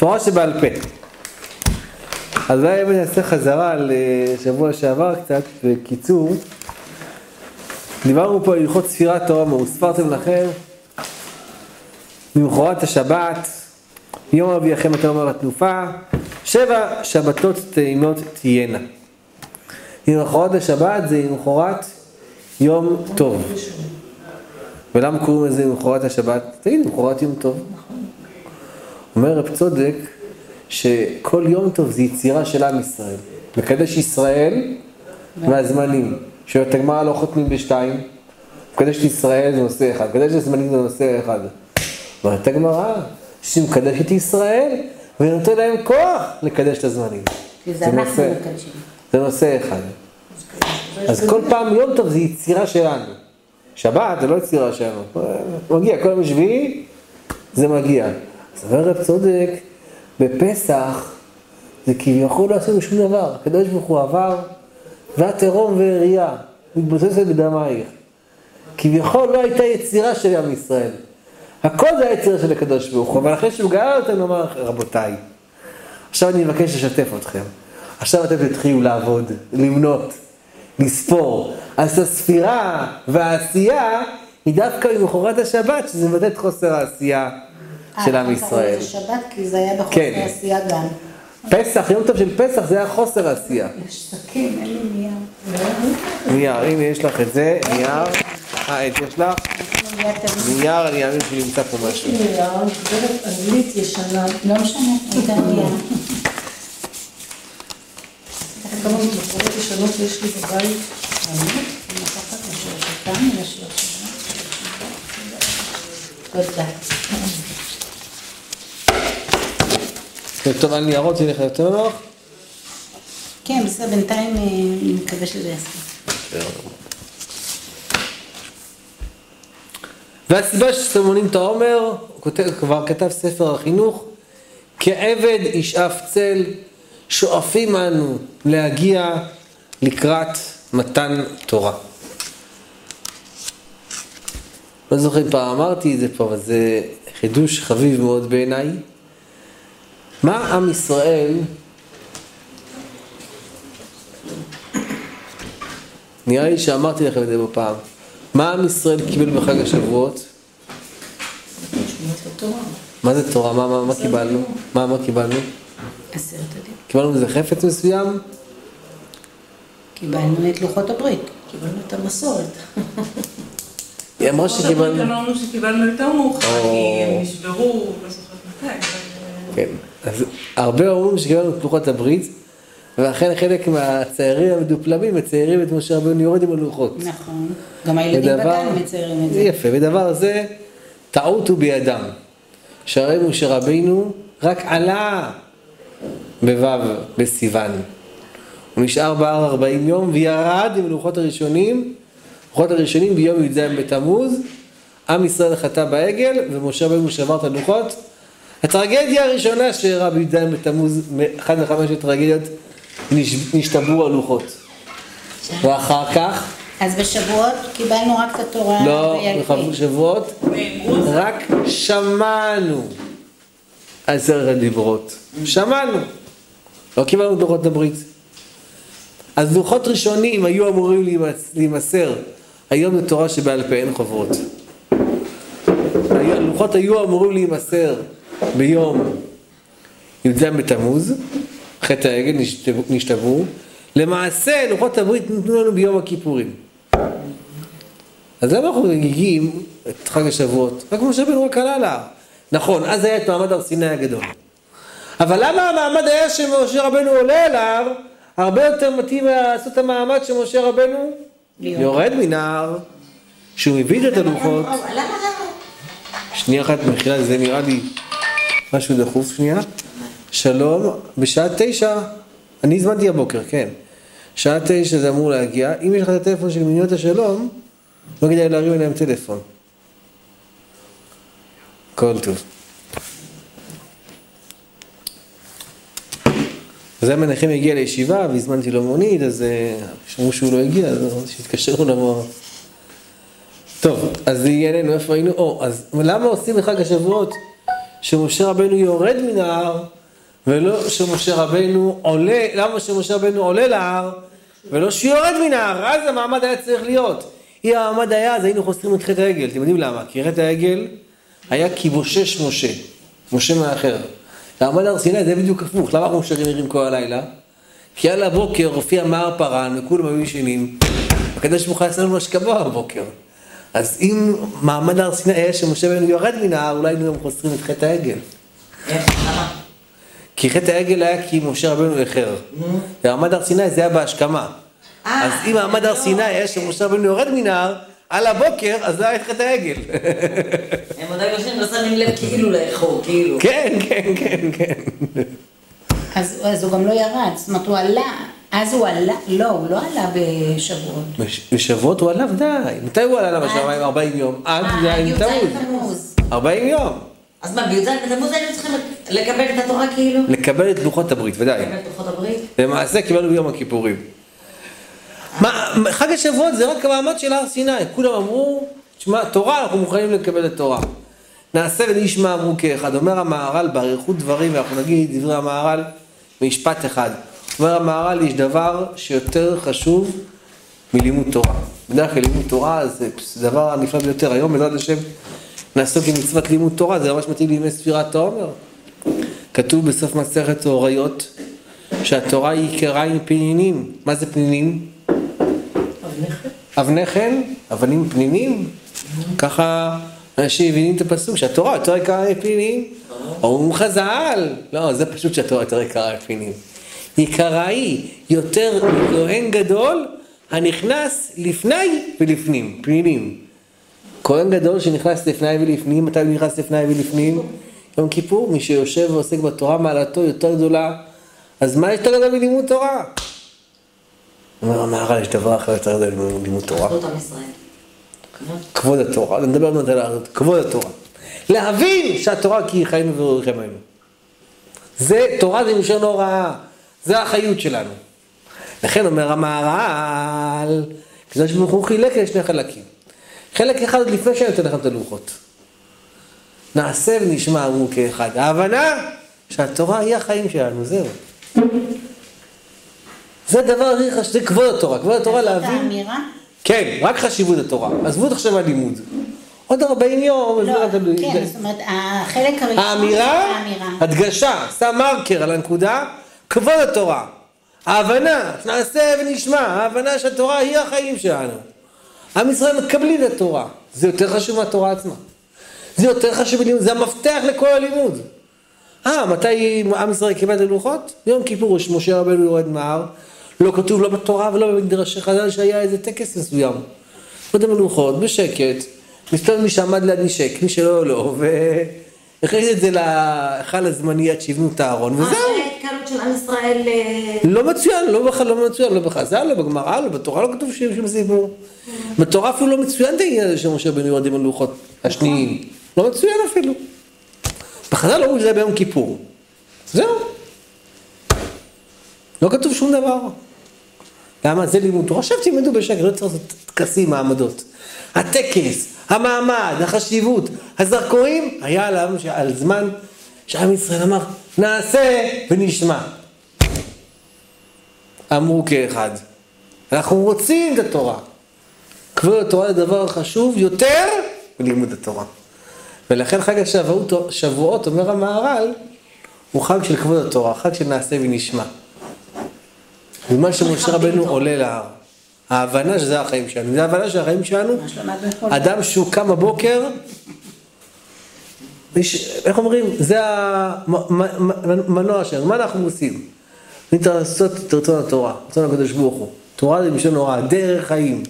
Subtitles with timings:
[0.00, 0.66] תורה שבעל פה.
[2.48, 6.36] אז אולי באמת נעשה חזרה לשבוע שעבר קצת, בקיצור.
[8.06, 10.46] דיברנו פה על הלכות ספירת תורה, וספרתם לכם
[12.36, 13.48] ממחרת השבת,
[14.32, 15.84] יום אחרי מתי אומר התנופה,
[16.44, 18.78] שבע שבתות טעימות תהיינה.
[20.08, 21.84] ממחרת השבת זה ממחרת
[22.60, 23.42] יום טוב.
[24.94, 26.42] ולמה קוראים לזה ממחרת השבת?
[26.60, 27.79] תגיד, ממחרת יום טוב.
[29.20, 29.94] אומר רב צודק
[30.68, 33.16] שכל יום טוב זה יצירה של עם ישראל.
[33.56, 34.74] מקדש ישראל
[35.36, 36.18] מהזמנים.
[36.46, 38.00] שואלת הגמרא לא חותמים בשתיים.
[38.74, 41.38] מקדש ישראל זה נושא אחד, מקדש הזמנים זה נושא אחד.
[42.24, 42.94] אומרת הגמרא,
[43.42, 44.76] שמקדש את ישראל
[45.20, 47.22] ונותן להם כוח לקדש את הזמנים.
[47.66, 48.72] זה מקדשים.
[49.12, 49.80] זה נושא אחד.
[51.08, 53.12] אז כל פעם יום טוב זה יצירה שלנו.
[53.74, 55.02] שבת זה לא יצירה שלנו.
[55.70, 56.84] מגיע כל יום שביעי,
[57.54, 58.06] זה מגיע.
[58.64, 59.50] אומר רב צודק,
[60.20, 61.12] בפסח
[61.86, 63.34] זה כביכול לא עשינו שום דבר.
[63.34, 64.38] הקדוש ברוך הוא עבר,
[65.18, 66.36] והתהום והראייה
[66.76, 67.86] מתבוססת בדמייך.
[68.78, 70.90] כביכול לא הייתה יצירה של עם ישראל.
[71.62, 75.14] הכל זה היצירה של הקדוש ברוך הוא, אבל אחרי שהוא גאל אותם, הוא אמר, רבותיי,
[76.10, 77.42] עכשיו אני מבקש לשתף אתכם.
[78.00, 80.14] עכשיו אתם תתחילו לעבוד, למנות,
[80.78, 81.54] לספור.
[81.76, 84.02] אז הספירה והעשייה
[84.44, 87.30] היא דווקא ממחרת השבת, שזה מבטא את חוסר העשייה
[88.04, 88.74] של עם ישראל.
[88.74, 90.26] אה, שבת כי זה היה בחוסר כן.
[90.26, 90.86] עשייה גם.
[91.50, 93.68] פסח, יום טוב של פסח זה היה חוסר עשייה.
[93.88, 95.12] יש סכין, אין לי נייר.
[96.30, 98.04] נייר, הנה יש לך את זה, נייר.
[98.68, 99.34] אה, את יש לך?
[99.96, 100.14] נייר.
[100.58, 102.12] נייר, אני אאמין שנמצא פה משהו.
[102.12, 102.44] נייר,
[102.84, 104.26] גברת אנגלית ישנה.
[104.44, 104.80] לא משנה,
[105.14, 105.66] ניתן נייר.
[108.82, 110.76] כמה מקורות ישנות יש לי בבית.
[113.44, 113.68] שלנו.
[116.32, 116.64] תודה.
[120.60, 121.92] טוב, על ניירות יהיה לך יותר נוח?
[123.44, 125.68] כן, בסדר, בינתיים אה, אני מקווה שזה יעשה.
[130.30, 134.04] והסיבה שסמונים את העומר, הוא כבר כתב ספר החינוך,
[134.78, 136.44] כעבד ישאף צל,
[137.08, 139.14] שואפים אנו להגיע
[139.82, 140.38] לקראת
[140.72, 141.72] מתן תורה.
[144.92, 146.82] לא זוכר אם פעם אמרתי את זה פה, אבל זה
[147.20, 148.70] חידוש חביב מאוד בעיניי.
[150.22, 151.34] מה עם ישראל,
[156.26, 157.74] נראה לי שאמרתי לכם את זה בפעם,
[158.34, 160.26] מה עם ישראל קיבל בחג השבועות?
[163.02, 163.52] מה זה תורה?
[163.52, 164.42] מה, מה, מה קיבלנו?
[164.74, 165.34] מה, מה קיבלנו?
[166.12, 166.74] עשרת הדין.
[166.88, 168.18] קיבלנו איזה חפץ מסוים?
[169.94, 171.20] קיבלנו את לוחות הברית.
[171.50, 172.46] קיבלנו את המסורת.
[174.20, 175.02] היא אמרה שקיבלנו...
[175.02, 176.62] אמרנו שקיבלנו יותר מאוחר, או.
[176.62, 178.66] כי הם נשברו, לא זוכרת מתי.
[178.66, 179.89] אבל, כן.
[180.04, 180.24] אז
[180.56, 182.32] הרבה אומרים שקיבלנו את לוחות הברית,
[182.98, 186.96] ולכן חלק מהציירים המדופלמים מציירים את משה רבנו יורד עם הלוחות.
[186.98, 187.48] נכון.
[187.86, 189.40] גם הילדים בגן מציירים את זה.
[189.40, 190.44] יפה, ודבר זה,
[191.10, 192.00] טעות הוא בידם.
[192.86, 194.12] שהרי משה רבינו
[194.42, 195.30] רק עלה
[196.42, 196.66] בו'
[197.18, 197.70] בסיוון.
[198.74, 201.94] הוא נשאר בהר 40 יום וירד עם לוחות הראשונים,
[202.50, 204.40] לוחות הראשונים ביום י"ז בתמוז,
[205.08, 207.96] עם ישראל חטא בעגל ומשה רבינו שבר את הלוחות.
[208.62, 211.00] הטרגדיה הראשונה שאירעה בי"ז בתמוז,
[211.38, 212.42] אחת מחמש הטרגדיות,
[213.12, 214.42] נש- נשתברו הלוחות.
[215.62, 216.44] ואחר כך,
[216.80, 219.20] אז בשבועות קיבלנו רק את התורה לא.
[219.70, 220.32] בשבועות,
[221.04, 221.20] זה.
[221.20, 221.34] רק
[221.66, 222.86] שמענו
[224.06, 225.14] עשרת הדיברות.
[225.44, 225.98] שמענו.
[226.98, 227.94] לא קיבלנו את לוחות הברית.
[229.36, 232.12] אז לוחות ראשונים היו אמורים להימס- להימסר
[232.70, 234.28] היום לתורה שבעל פה אין חוברות.
[236.10, 237.94] היו- הלוחות היו אמורים להימסר
[238.56, 239.16] ביום
[240.24, 241.14] י"ז בתמוז,
[241.82, 242.38] חטא העגל
[242.90, 243.44] נשתברו.
[243.96, 246.54] למעשה לוחות הברית ניתנו לנו ביום הכיפורים.
[248.40, 250.84] אז למה אנחנו מגיעים את חג השבועות?
[250.92, 252.00] רק משה רבנו רק עלה להר.
[252.52, 254.24] נכון, אז היה את מעמד הר סיני הגדול.
[255.20, 257.86] אבל למה המעמד היה שמשה רבנו עולה אליו,
[258.36, 261.10] הרבה יותר מתאים לעשות את המעמד שמשה רבנו.
[261.60, 262.78] יורד מן ההר,
[263.56, 264.66] שהוא מביא את הלוחות.
[266.34, 267.80] שנייה אחת, מחילה, זה נראה לי
[268.72, 269.60] משהו דחוף, שנייה.
[270.30, 271.98] שלום, בשעה תשע,
[272.64, 273.68] אני הזמנתי הבוקר, כן.
[274.34, 275.74] שעה תשע זה אמור להגיע.
[275.82, 277.48] אם יש לך את הטלפון של מיניות השלום,
[278.22, 279.38] לא כדאי להרים אליהם טלפון.
[281.94, 282.42] כל טוב.
[287.02, 289.76] אז היה מנחם הגיע לישיבה והזמנתי לו מונית, אז אה,
[290.06, 292.22] שמעו שהוא לא הגיע, אז אמרתי שיתקשרו למורה.
[293.80, 295.30] טוב, אז לענייננו, איפה היינו?
[295.30, 297.34] או, אז למה עושים בחג השבועות
[298.00, 299.82] שמשה רבנו יורד מן ההר,
[300.46, 304.10] ולא שמשה רבנו עולה, למה שמשה רבנו עולה להר,
[304.70, 307.32] ולא שיורד מן ההר, אז המעמד היה צריך להיות.
[307.64, 309.48] אם המעמד היה, אז היינו חוסרים את חטא העגל.
[309.48, 310.02] אתם יודעים למה?
[310.08, 310.86] כי חטא העגל
[311.50, 312.72] היה כיבושש משה,
[313.32, 313.96] משה מאחר.
[314.60, 317.20] מעמד הר סיני זה בדיוק הפוך, למה אנחנו שרים ערים כל הלילה?
[317.96, 320.78] כי על הבוקר הופיע מער פרן וכולם היו ישנים,
[321.36, 323.02] הקדוש ברוך הוא עשה לנו השכבה בבוקר.
[323.74, 327.54] אז אם מעמד הר סיני היה שמשה בנו יורד מן ההר, אולי היינו גם חוסרים
[327.54, 328.18] את חטא העגל.
[330.36, 332.36] כי חטא העגל היה כי משה רבנו איחר.
[333.04, 334.48] ומעמד הר סיני זה היה בהשכמה.
[335.06, 335.98] אה, אז אם מעמד הר לא.
[335.98, 337.74] סיני היה שמשה רבנו יורד מן ההר,
[338.10, 339.74] על הבוקר, אז זה היה את חטא העגל.
[340.98, 343.38] הם עדיין יושבים ושמים לב כאילו לאכול, כאילו.
[343.40, 344.74] כן, כן, כן, כן.
[346.14, 348.12] אז אז הוא גם לא ירד, זאת אומרת הוא עלה,
[348.52, 351.04] אז הוא עלה, לא, הוא לא עלה בשבועות.
[351.18, 352.74] בש- בשבועות הוא עלה ודאי.
[352.84, 353.82] מתי הוא עלה לשמיים?
[353.82, 354.40] 40 יום.
[354.44, 355.50] עד אה, י"ז י"ז תמוז.
[355.66, 356.14] תמוז.
[356.32, 356.98] 40 יום.
[357.42, 358.72] אז מה, בי"ז בתמוז היינו צריכים
[359.10, 360.20] לקבל את התורה כאילו?
[360.28, 361.60] לקבל את לוחות הברית, ודאי.
[361.62, 362.36] לקבל את לוחות הברית?
[362.58, 363.96] למעשה קיבלנו ביום הכיפורים.
[365.40, 365.50] מה,
[365.90, 368.66] חג השבועות זה רק המעמד של הר סיני, כולם אמרו,
[368.98, 370.80] תשמע, תורה, אנחנו מוכנים לקבל את תורה.
[371.54, 375.82] נעשה ונשמע אמרו כאחד, אומר המהר"ל באריכות דברים, ואנחנו נגיד דברי המהר"ל
[376.40, 377.10] במשפט אחד.
[377.58, 380.10] אומר המהר"ל, יש דבר שיותר חשוב
[380.94, 381.54] מלימוד תורה.
[381.90, 383.08] בדרך כלל לימוד תורה זה
[383.40, 384.32] דבר הנפלא ביותר.
[384.32, 384.96] היום בעזרת השם
[385.76, 388.48] נעסוק עם מצוות לימוד תורה, זה ממש מתאים לימי ספירת העומר.
[389.54, 391.38] כתוב בסוף מסכת הוריות
[392.02, 393.92] שהתורה היא יקרה עם פנינים.
[394.04, 394.86] מה זה פנינים?
[396.76, 397.40] אבני חן,
[397.72, 398.68] אבנים פנינים.
[399.38, 399.98] ככה
[400.38, 402.84] אנשים מבינים את הפסוק שהתורה יותר יקרה עם פנינים.
[403.42, 406.52] אומרים חז"ל, לא, זה פשוט שהתורה יותר יקרה עם פנינים.
[407.18, 410.06] יקרה היא יותר מכהן גדול
[410.50, 413.40] הנכנס לפני ולפנים, פנינים.
[414.24, 417.42] כהן גדול שנכנס לפני ולפנים, מתי הוא נכנס לפני ולפנים?
[417.98, 420.96] יום כיפור, מי שיושב ועוסק בתורה מעלתו יותר גדולה,
[421.60, 423.04] אז מה יותר גדול מלימוד תורה?
[424.62, 426.88] אומר המהר"ל, יש דבר אחר יותר גדול מלימוד תורה.
[428.74, 430.90] כבוד התורה, אני מדבר באמת על כבוד התורה.
[431.48, 433.74] להבין שהתורה כי חיינו ורוחם היינו.
[434.98, 436.52] זה, תורה זה מלשון הוראה,
[437.04, 437.90] זה החיות שלנו.
[438.84, 440.84] לכן אומר המהר"ל,
[441.30, 442.82] הקדוש ברוך הוא חילק לשני חלקים.
[443.54, 445.30] חלק אחד עוד לפני שאני נותן לכם את הלוחות.
[446.74, 448.36] נעשה ונשמע אמרו כאחד.
[448.36, 449.10] ההבנה
[449.50, 451.06] שהתורה היא החיים שלנו, זהו.
[453.48, 455.70] זה הדבר הכי חשוב, זה כבוד התורה, כבוד התורה זאת להבין.
[455.70, 456.16] האמירה?
[456.64, 457.90] כן, רק חשיבות התורה.
[458.04, 459.00] עזבו את עכשיו הלימוד.
[459.66, 460.88] עוד 40 יום, לא.
[461.20, 463.50] כן, זאת אומרת, החלק הראשון האמירה.
[464.00, 466.04] הדגשה, שם מרקר על הנקודה,
[466.50, 467.26] כבוד התורה.
[467.86, 471.52] ההבנה, נעשה ונשמע, ההבנה שהתורה היא החיים שלנו.
[472.36, 473.66] עם ישראל מקבלים את התורה.
[473.94, 475.14] זה יותר חשוב מהתורה עצמה.
[475.96, 478.20] זה יותר חשוב זה המפתח לכל הלימוד.
[479.06, 481.12] אה, מתי עם ישראל קיבל את הלוחות?
[481.26, 483.04] יום כיפור, משה רבנו יורד מהר.
[483.60, 486.72] לא כתוב לא בתורה ולא במקדרשי חז"ל שהיה איזה טקס מסוים.
[487.52, 488.84] קודם הלוחות, בשקט,
[489.32, 491.34] מסתובב מי שעמד ליד נשק, מי שלא, לא,
[492.42, 495.59] והכניס את זה להיכל הזמני עד שיבנו את הארון, וזהו.
[495.90, 496.82] זה ההתקהלות של עם ישראל?
[496.86, 500.72] אה, לא מצוין, לא בכלל לא מצוין, לא בחז"ל, לא בגמרא, לא בתורה, לא כתוב
[500.72, 501.50] שיש שום סיפור.
[502.18, 505.68] בתורה אפילו לא מצוין את העניין הזה שמשה בן יורדים על לוחות השניים.
[505.96, 506.72] לא מצוין אפילו.
[507.92, 509.18] בחז"ל אומרים שזה ביום כיפור.
[509.92, 510.08] זהו.
[512.42, 513.18] לא כתוב שום דבר.
[514.44, 514.66] למה?
[514.66, 515.20] זה לימוד תורה.
[515.20, 517.64] עכשיו תלמדו בשקט, לא צריך לעשות טקסים, מעמדות.
[518.14, 522.88] הטקס, המעמד, החשיבות, הזרקורים, היה עליו, על זמן
[523.46, 524.20] שעם ישראל אמר,
[524.58, 525.98] נעשה ונשמע.
[528.32, 529.10] אמרו כאחד.
[529.92, 531.18] אנחנו רוצים את התורה.
[532.16, 534.06] כבוד התורה זה דבר חשוב יותר
[534.60, 535.24] מלימוד התורה.
[536.10, 538.72] ולכן חג השבועות, שבועות, אומר המהר"ל,
[539.52, 541.64] הוא חג של כבוד התורה, חג של נעשה ונשמע.
[543.30, 544.82] בזמן שמשה רבנו עולה להר.
[545.50, 547.10] ההבנה שזה החיים שלנו, זה ההבנה
[547.44, 548.52] שלנו, מה שלמדנו אתמול.
[548.52, 549.88] אדם שהוא קם בבוקר,
[552.44, 556.26] איך אומרים, זה המנוע שלנו, מה אנחנו עושים?
[556.92, 559.28] לעשות את רצון התורה, רצון הקדוש ברוך הוא.
[559.56, 561.22] תורה זה בשביל הוראה, דרך חיים.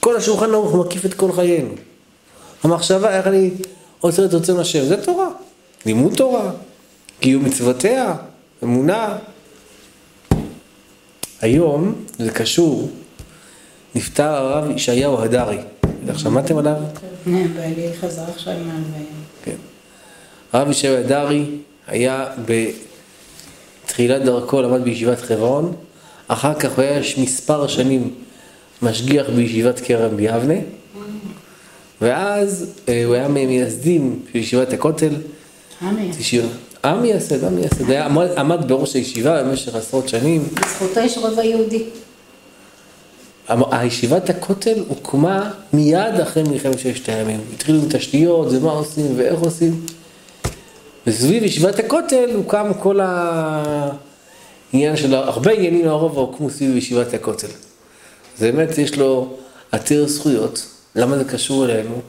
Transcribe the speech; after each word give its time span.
כל 0.00 0.16
השולחן 0.16 0.54
ערוך 0.54 0.74
מקיף 0.74 1.06
את 1.06 1.14
כל 1.14 1.32
חיינו. 1.32 1.70
המחשבה, 2.62 3.16
איך 3.16 3.26
אני 3.26 3.50
עושה 4.00 4.24
את 4.24 4.34
רצון 4.34 4.58
השם, 4.58 4.84
זה 4.84 5.04
תורה. 5.04 5.28
לימוד 5.86 6.14
תורה, 6.14 6.50
קיום 7.20 7.44
מצוותיה, 7.44 8.14
אמונה. 8.64 9.16
היום, 11.40 11.94
זה 12.18 12.30
קשור, 12.30 12.90
נפטר 13.94 14.24
הרב 14.24 14.70
ישעיהו 14.70 15.22
הדרי. 15.22 15.58
שמעתם 16.16 16.58
עליו? 16.58 16.76
כן, 17.26 17.48
בעלי 17.56 17.88
חזר 18.00 18.22
עכשיו. 18.34 18.54
כן. 19.44 19.54
הרב 20.52 20.70
ישעיהו 20.70 20.96
הדרי 20.96 21.44
היה 21.86 22.26
בתחילת 23.84 24.22
דרכו, 24.22 24.62
למד 24.62 24.84
בישיבת 24.84 25.20
חברון, 25.20 25.72
אחר 26.28 26.54
כך 26.54 26.72
הוא 26.76 26.84
היה 26.84 27.00
מספר 27.18 27.66
שנים 27.66 28.14
משגיח 28.82 29.26
בישיבת 29.30 29.80
כרם 29.80 30.16
ביבנה, 30.16 30.54
ואז 32.00 32.66
אה, 32.88 33.04
הוא 33.04 33.14
היה 33.14 33.28
ממייסדים 33.28 34.22
של 34.32 34.38
ישיבת 34.38 34.72
הכותל. 34.72 35.14
עם 36.84 37.02
מייסד, 37.02 37.44
עם 37.44 37.54
מייסד. 37.54 37.90
עמד 38.36 38.68
בראש 38.68 38.94
הישיבה 38.94 39.42
במשך 39.42 39.74
עשרות 39.74 40.08
שנים. 40.08 40.48
בזכותו 40.54 41.00
יש 41.00 41.18
רובע 41.18 41.44
יהודי. 41.44 41.84
הישיבת 43.48 44.30
הכותל 44.30 44.84
הוקמה 44.88 45.50
מיד 45.72 46.20
אחרי 46.22 46.42
מלחמת 46.42 46.78
ששת 46.78 47.08
הימים. 47.08 47.40
התחילו 47.54 47.78
עם 47.78 47.88
תשתיות, 47.90 48.50
זה 48.50 48.60
מה 48.60 48.70
עושים 48.70 49.06
ואיך 49.16 49.40
עושים. 49.40 49.86
וסביב 51.06 51.42
ישיבת 51.42 51.78
הכותל 51.78 52.30
הוקם 52.34 52.70
כל 52.80 53.00
העניין 54.72 54.96
של 54.96 55.14
הרבה 55.14 55.52
עניינים 55.52 55.86
לרוב 55.86 56.18
הוקמו 56.18 56.50
סביב 56.50 56.76
ישיבת 56.76 57.14
הכותל. 57.14 57.48
זה 58.38 58.52
באמת 58.52 58.78
יש 58.78 58.98
לו 58.98 59.34
עתיר 59.72 60.08
זכויות. 60.08 60.66
למה 60.96 61.18
זה 61.18 61.24
קשור 61.24 61.64
אלינו? 61.64 62.00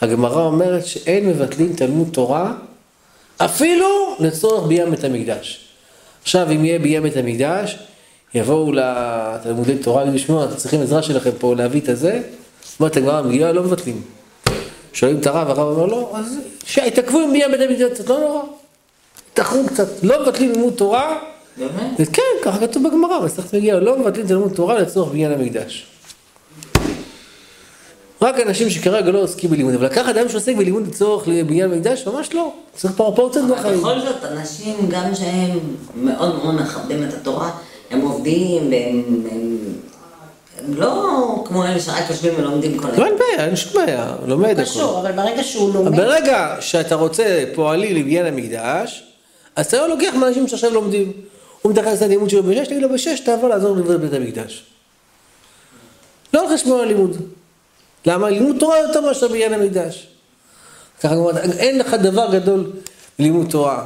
הגמרא 0.00 0.42
אומרת 0.42 0.86
שאין 0.86 1.28
מבטלים 1.28 1.72
תלמוד 1.76 2.08
תורה 2.12 2.52
אפילו 3.36 4.16
לצורך 4.20 4.66
ביים 4.66 4.90
בית 4.90 5.04
המקדש. 5.04 5.60
עכשיו 6.22 6.50
אם 6.50 6.64
יהיה 6.64 6.78
ביים 6.78 7.02
בית 7.02 7.16
המקדש, 7.16 7.78
יבואו 8.34 8.72
לתלמודי 8.72 9.76
תורה 9.76 10.04
וישמעו, 10.12 10.44
אתם 10.44 10.56
צריכים 10.56 10.80
עזרה 10.82 11.02
שלכם 11.02 11.30
פה 11.38 11.54
להביא 11.54 11.80
את 11.80 11.88
הזה, 11.88 12.22
אומרת 12.80 12.96
הגמרא 12.96 13.22
במגילה 13.22 13.52
לא 13.52 13.62
מבטלים. 13.62 14.02
שואלים 14.92 15.20
את 15.20 15.26
הרב, 15.26 15.48
הרב 15.48 15.58
אומר 15.58 15.86
לו, 15.86 16.12
אז 16.14 16.38
שיתעכבו 16.64 17.18
עם 17.20 17.32
ביים 17.32 17.50
בית 17.50 17.60
המקדש, 17.60 18.08
לא 18.08 18.20
נורא. 18.20 18.42
תחרו 19.34 19.66
קצת, 19.66 19.86
לא 20.02 20.22
מבטלים 20.22 20.52
לימוד 20.52 20.74
תורה, 20.76 21.18
באמת? 21.56 22.10
כן, 22.12 22.22
ככה 22.42 22.66
כתוב 22.66 22.88
בגמרא, 22.88 23.20
מסכת 23.24 23.54
מגיעה, 23.54 23.80
לא 23.80 23.98
מבטלים 23.98 24.26
תלמוד 24.26 24.52
תורה 24.52 24.78
לצורך 24.78 25.12
בניין 25.12 25.32
המקדש. 25.32 25.86
רק 28.22 28.40
אנשים 28.40 28.70
שכרגע 28.70 29.10
לא 29.10 29.18
עוסקים 29.18 29.50
בלימוד, 29.50 29.74
אבל 29.74 29.86
לקחת 29.86 30.08
אדם 30.08 30.28
שעוסק 30.28 30.56
בלימוד 30.56 30.86
לצורך 30.86 31.28
בניין 31.46 31.72
המקדש, 31.72 32.06
ממש 32.06 32.34
לא. 32.34 32.52
צריך 32.74 32.94
פרופורציות 32.94 33.44
אבל 33.44 33.54
בחיים. 33.54 33.78
בכל 33.78 34.00
זאת, 34.00 34.24
אנשים, 34.24 34.76
גם 34.88 35.14
שהם 35.14 35.58
מאוד 35.94 36.44
מאוד 36.44 36.54
מכבדים 36.54 37.04
את 37.08 37.14
התורה, 37.14 37.50
הם 37.90 38.00
עובדים, 38.00 38.70
והם 38.70 39.02
הם, 39.30 39.58
הם 40.58 40.74
לא 40.74 41.44
כמו 41.46 41.64
אלה 41.64 41.80
שרק 41.80 42.10
יושבים 42.10 42.34
ולומדים 42.38 42.78
כל 42.78 42.88
לא, 42.88 42.92
היום. 42.92 43.04
אין 43.04 43.14
בעיה, 43.18 43.46
אין 43.46 43.56
שום 43.56 43.72
בעיה, 43.72 44.14
לומד 44.26 44.50
הכל. 44.50 44.62
קשור, 44.62 45.00
אבל 45.00 45.12
ברגע 45.12 45.44
שהוא 45.44 45.74
לומד, 45.74 45.96
ברגע 45.96 46.56
שאתה 46.60 46.94
רוצה 46.94 47.44
פועלים 47.54 47.96
לבניין 47.96 48.26
המקדש, 48.26 49.04
אז 49.56 49.66
אתה 49.66 49.76
לא 49.76 49.88
לוקח 49.88 50.14
מאנשים 50.14 50.48
שעכשיו 50.48 50.70
לומדים. 50.74 51.12
הוא 51.62 51.72
מתייחס 51.72 51.98
את 51.98 52.02
הלימוד 52.02 52.30
שלו 52.30 52.42
בשש, 52.42 52.68
תגיד 52.68 52.82
לו 52.82 52.88
בשש, 52.88 53.20
תעבור 53.20 53.48
לעזור 53.48 53.76
לבנות 53.76 54.00
בית 54.00 54.12
המקדש. 54.12 54.64
לא 56.34 56.40
על 56.40 56.56
חשבון 56.56 56.80
הלימוד. 56.80 57.16
למה? 58.06 58.30
לימוד 58.30 58.56
תורה 58.58 58.78
יותר 58.78 59.00
מאשר 59.00 59.28
בניין 59.28 59.52
המקדש. 59.52 60.06
ככה 61.02 61.14
אין 61.58 61.78
לך 61.78 61.94
דבר 61.94 62.28
גדול 62.32 62.70
בלימוד 63.18 63.50
תורה. 63.50 63.84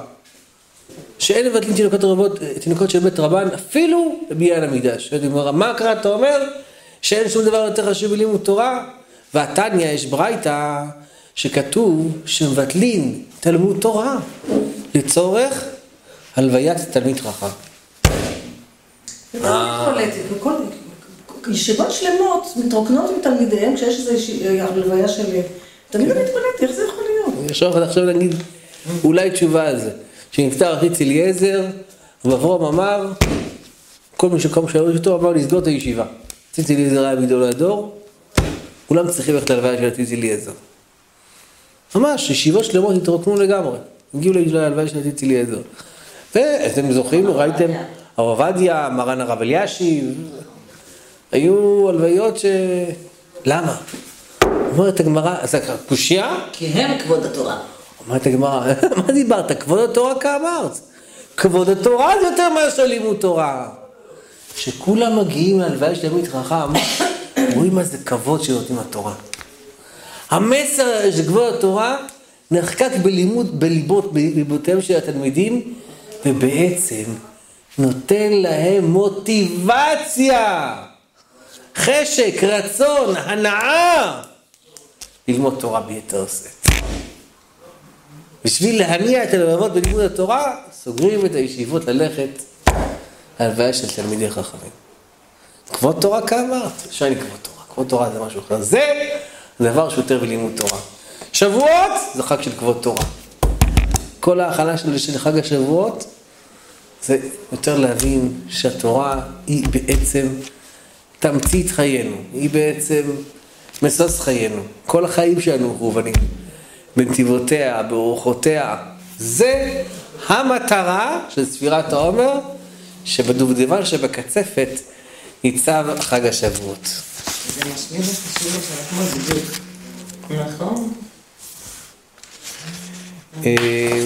שאין 1.19 1.47
מבטלים 1.49 1.75
תינוקות 1.75 2.05
רבות, 2.05 2.39
תינוקות 2.61 2.91
של 2.91 2.99
בית 2.99 3.19
רבן, 3.21 3.49
אפילו 3.55 4.19
בבניין 4.31 4.63
המקדש. 4.63 5.15
מה 5.53 5.75
קרה, 5.77 5.93
אתה 5.93 6.09
אומר, 6.09 6.43
שאין 7.03 7.29
שום 7.29 7.45
דבר 7.45 7.57
יותר 7.69 7.91
חשוב 7.91 8.11
בלימוד 8.11 8.41
תורה? 8.41 8.85
והתניא, 9.35 9.87
יש 9.87 10.07
ברייתא, 10.07 10.83
שכתוב 11.35 12.19
שמבטלים 12.27 13.23
תלמוד 13.41 13.77
תורה 13.81 14.17
לצורך 14.95 15.65
הלוויית 16.37 16.79
תלמיד 16.91 17.21
חכם. 17.21 17.47
וכל- 20.31 20.53
ישיבות 21.51 21.93
שלמות 21.93 22.47
מתרוקנות 22.57 23.11
עם 23.11 23.17
תלמידיהם 23.23 23.77
כשיש 23.77 24.01
איזו 24.01 24.11
הלוויה 24.61 25.09
של... 25.09 25.23
תמיד 25.91 26.11
אני 26.11 26.21
מתפלאת, 26.21 26.63
איך 26.63 26.73
זה 26.73 26.83
יכול 26.89 27.05
להיות? 27.05 27.51
עכשיו 27.51 27.79
עכשיו 27.83 28.05
נגיד 28.05 28.35
אולי 29.05 29.31
תשובה 29.31 29.69
על 29.69 29.81
זה. 29.81 29.91
כשנפטר 30.35 30.79
אחיץ 30.79 31.01
אליעזר, 31.01 31.65
ואברום 32.25 32.65
אמר, 32.65 33.13
כל 34.17 34.29
מי 34.29 34.41
שקום 34.41 34.69
שאלו 34.69 34.97
אותו 34.97 35.21
אמר 35.21 35.33
לסגור 35.33 35.59
את 35.59 35.67
הישיבה. 35.67 36.05
ציץ 36.53 36.71
אליעזר 36.71 37.05
היה 37.05 37.17
מגדולי 37.17 37.49
הדור, 37.49 37.99
כולם 38.89 39.11
צריכים 39.11 39.35
ללכת 39.35 39.51
ללוויה 39.51 39.79
של 39.79 39.91
ציץ 39.91 40.13
אליעזר. 40.13 40.53
ממש, 41.95 42.31
ישיבות 42.31 42.65
שלמות 42.65 42.97
התרוקנו 42.97 43.37
לגמרי. 43.37 43.79
הגיעו 44.15 44.35
להלוויה 44.35 44.89
של 44.89 45.03
ציץ 45.03 45.23
אליעזר. 45.23 45.61
ואתם 46.35 46.93
זוכרים, 46.93 47.27
ראיתם, 47.27 47.71
הרב 48.17 48.41
עובדיה, 48.41 48.89
מרן 48.93 49.21
הרב 49.21 49.41
אלישיב, 49.43 50.31
היו 51.33 51.89
הלוויות 51.89 52.39
ש... 52.39 52.45
למה? 53.45 53.77
אומרת 54.43 55.01
הגמרא, 55.01 55.37
אז 55.41 55.55
קושייה? 55.89 56.37
כי 56.53 56.67
הם 56.67 56.99
כבוד 56.99 57.25
התורה. 57.25 57.74
אומרת 58.07 58.27
הגמרא, 58.27 58.73
מה 59.07 59.13
דיברת? 59.13 59.63
כבוד 59.63 59.91
התורה 59.91 60.21
כאמרת. 60.21 60.79
כבוד 61.37 61.69
התורה 61.69 62.15
זה 62.21 62.27
יותר 62.27 62.49
מאשר 62.49 62.87
לימוד 62.87 63.17
תורה. 63.17 63.69
כשכולם 64.55 65.19
מגיעים 65.19 65.61
להלוויה 65.61 65.95
של 65.95 66.09
תלמיד 66.09 66.29
חכם, 66.29 66.73
רואים 67.57 67.83
זה 67.83 67.99
כבוד 67.99 68.43
שנותנים 68.43 68.79
לתורה. 68.79 69.15
המסר 70.31 71.11
של 71.11 71.23
כבוד 71.23 71.55
התורה 71.55 71.97
נחקק 72.51 72.91
בלימוד, 73.03 73.61
בליבות, 73.61 74.13
בליבותיהם 74.13 74.83
של 74.83 74.97
התלמידים, 74.97 75.75
ובעצם 76.27 77.05
נותן 77.79 78.33
להם 78.33 78.85
מוטיבציה, 78.85 80.77
חשק, 81.77 82.45
רצון, 82.45 83.17
הנאה, 83.17 84.23
ללמוד 85.29 85.57
תורה 85.61 85.81
ביתר 85.81 86.25
שאת. 86.27 86.65
בשביל 88.45 88.79
להניע 88.79 89.25
את 89.25 89.35
הלבבות 89.35 89.73
בלימוד 89.73 90.01
התורה, 90.01 90.57
סוגרים 90.85 91.27
את 91.27 91.35
הישיבות 91.35 91.85
ללכת 91.85 92.43
להלוויה 93.41 93.73
של 93.73 93.89
תלמידי 93.89 94.31
חכמים. 94.31 94.71
כבוד 95.73 95.97
תורה 96.01 96.27
כאמרת, 96.27 96.73
שאני 96.91 97.17
כבוד 97.17 97.39
תורה. 97.43 97.65
כבוד 97.75 97.89
תורה 97.89 98.11
זה 98.11 98.21
משהו 98.21 98.41
אחר. 98.41 98.63
זה 98.63 99.09
דבר 99.61 99.89
שיותר 99.89 100.19
בלימוד 100.19 100.53
תורה. 100.57 100.81
שבועות 101.33 101.93
זה 102.15 102.23
חג 102.23 102.43
של 102.43 102.53
כבוד 102.59 102.79
תורה. 102.83 103.05
כל 104.21 104.41
ההכנה 104.41 104.79
של, 104.79 104.99
של 104.99 105.19
חג 105.19 105.39
השבועות 105.39 106.07
זה 107.03 107.19
יותר 107.53 107.79
להבין 107.79 108.41
שהתורה 108.49 109.21
היא 109.47 109.65
בעצם 109.69 110.29
תמצית 111.19 111.71
חיינו, 111.71 112.17
היא 112.33 112.51
בעצם 112.51 113.03
משוש 113.83 114.21
חיינו. 114.21 114.63
כל 114.87 115.05
החיים 115.05 115.41
שלנו 115.41 115.75
מכוונים. 115.75 116.15
בנתיבותיה, 116.97 117.83
באורחותיה. 117.83 118.77
זה 119.19 119.83
המטרה 120.27 121.21
של 121.29 121.45
ספירת 121.45 121.93
העומר, 121.93 122.41
שבדובדבן 123.05 123.85
שבקצפת 123.85 124.69
ניצב 125.45 125.87
חג 126.01 126.27
השבועות. 126.27 126.89
זה 127.55 127.61
משלים 127.75 128.01
את 128.01 128.37
השיעור 128.37 128.61
של. 128.61 130.45
נכון? 130.47 130.93
אה, 133.47 134.05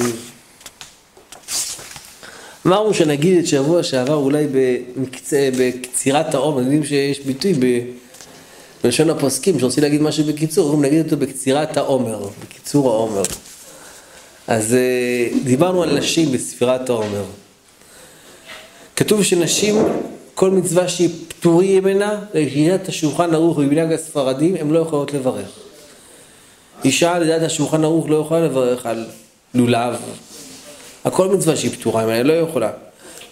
אמרנו 2.67 2.95
שנגיד 2.95 3.39
את 3.39 3.47
שבוע 3.47 3.83
שעבר 3.83 4.15
אולי 4.15 4.47
בקצירת 5.59 6.35
העומר, 6.35 6.61
יודעים 6.61 6.85
שיש 6.85 7.21
ביטוי 7.21 7.53
ב... 7.53 7.65
בלשון 8.85 9.11
הפוסקים, 9.11 9.61
שרוצים 9.61 9.83
להגיד 9.83 10.03
משהו 10.03 10.25
בקיצור, 10.25 10.71
אומרים 10.71 10.93
נגיד 10.93 11.05
אותו 11.05 11.17
בקצירת 11.17 11.77
העומר, 11.77 12.29
בקיצור 12.43 12.91
העומר. 12.91 13.23
אז 14.47 14.75
אה, 14.75 15.29
דיברנו 15.45 15.83
על 15.83 15.99
נשים 15.99 16.33
בספירת 16.33 16.89
העומר. 16.89 17.25
כתוב 18.97 19.23
שנשים, 19.23 19.77
כל 20.35 20.51
מצווה 20.51 20.89
שהיא 20.89 21.11
פטורים 21.29 21.85
ממנה, 21.85 22.21
לידיעת 22.35 22.89
השולחן 22.89 23.35
ערוך 23.35 23.59
ובמנהג 23.59 23.93
הספרדים, 23.93 24.55
הן 24.55 24.71
לא 24.71 24.79
יכולות 24.79 25.15
לברך. 25.15 25.49
אישה 26.85 27.19
לדעת 27.19 27.43
השולחן 27.43 27.85
ערוך 27.85 28.09
לא 28.09 28.17
יכולה 28.17 28.45
לברך 28.45 28.87
על 28.87 29.07
לולב. 29.55 29.97
הכל 31.05 31.29
מצווה 31.29 31.57
שהיא 31.57 31.71
פטורה 31.71 32.05
ממנה, 32.05 32.15
היא 32.17 32.23
לא 32.23 32.33
יכולה. 32.33 32.71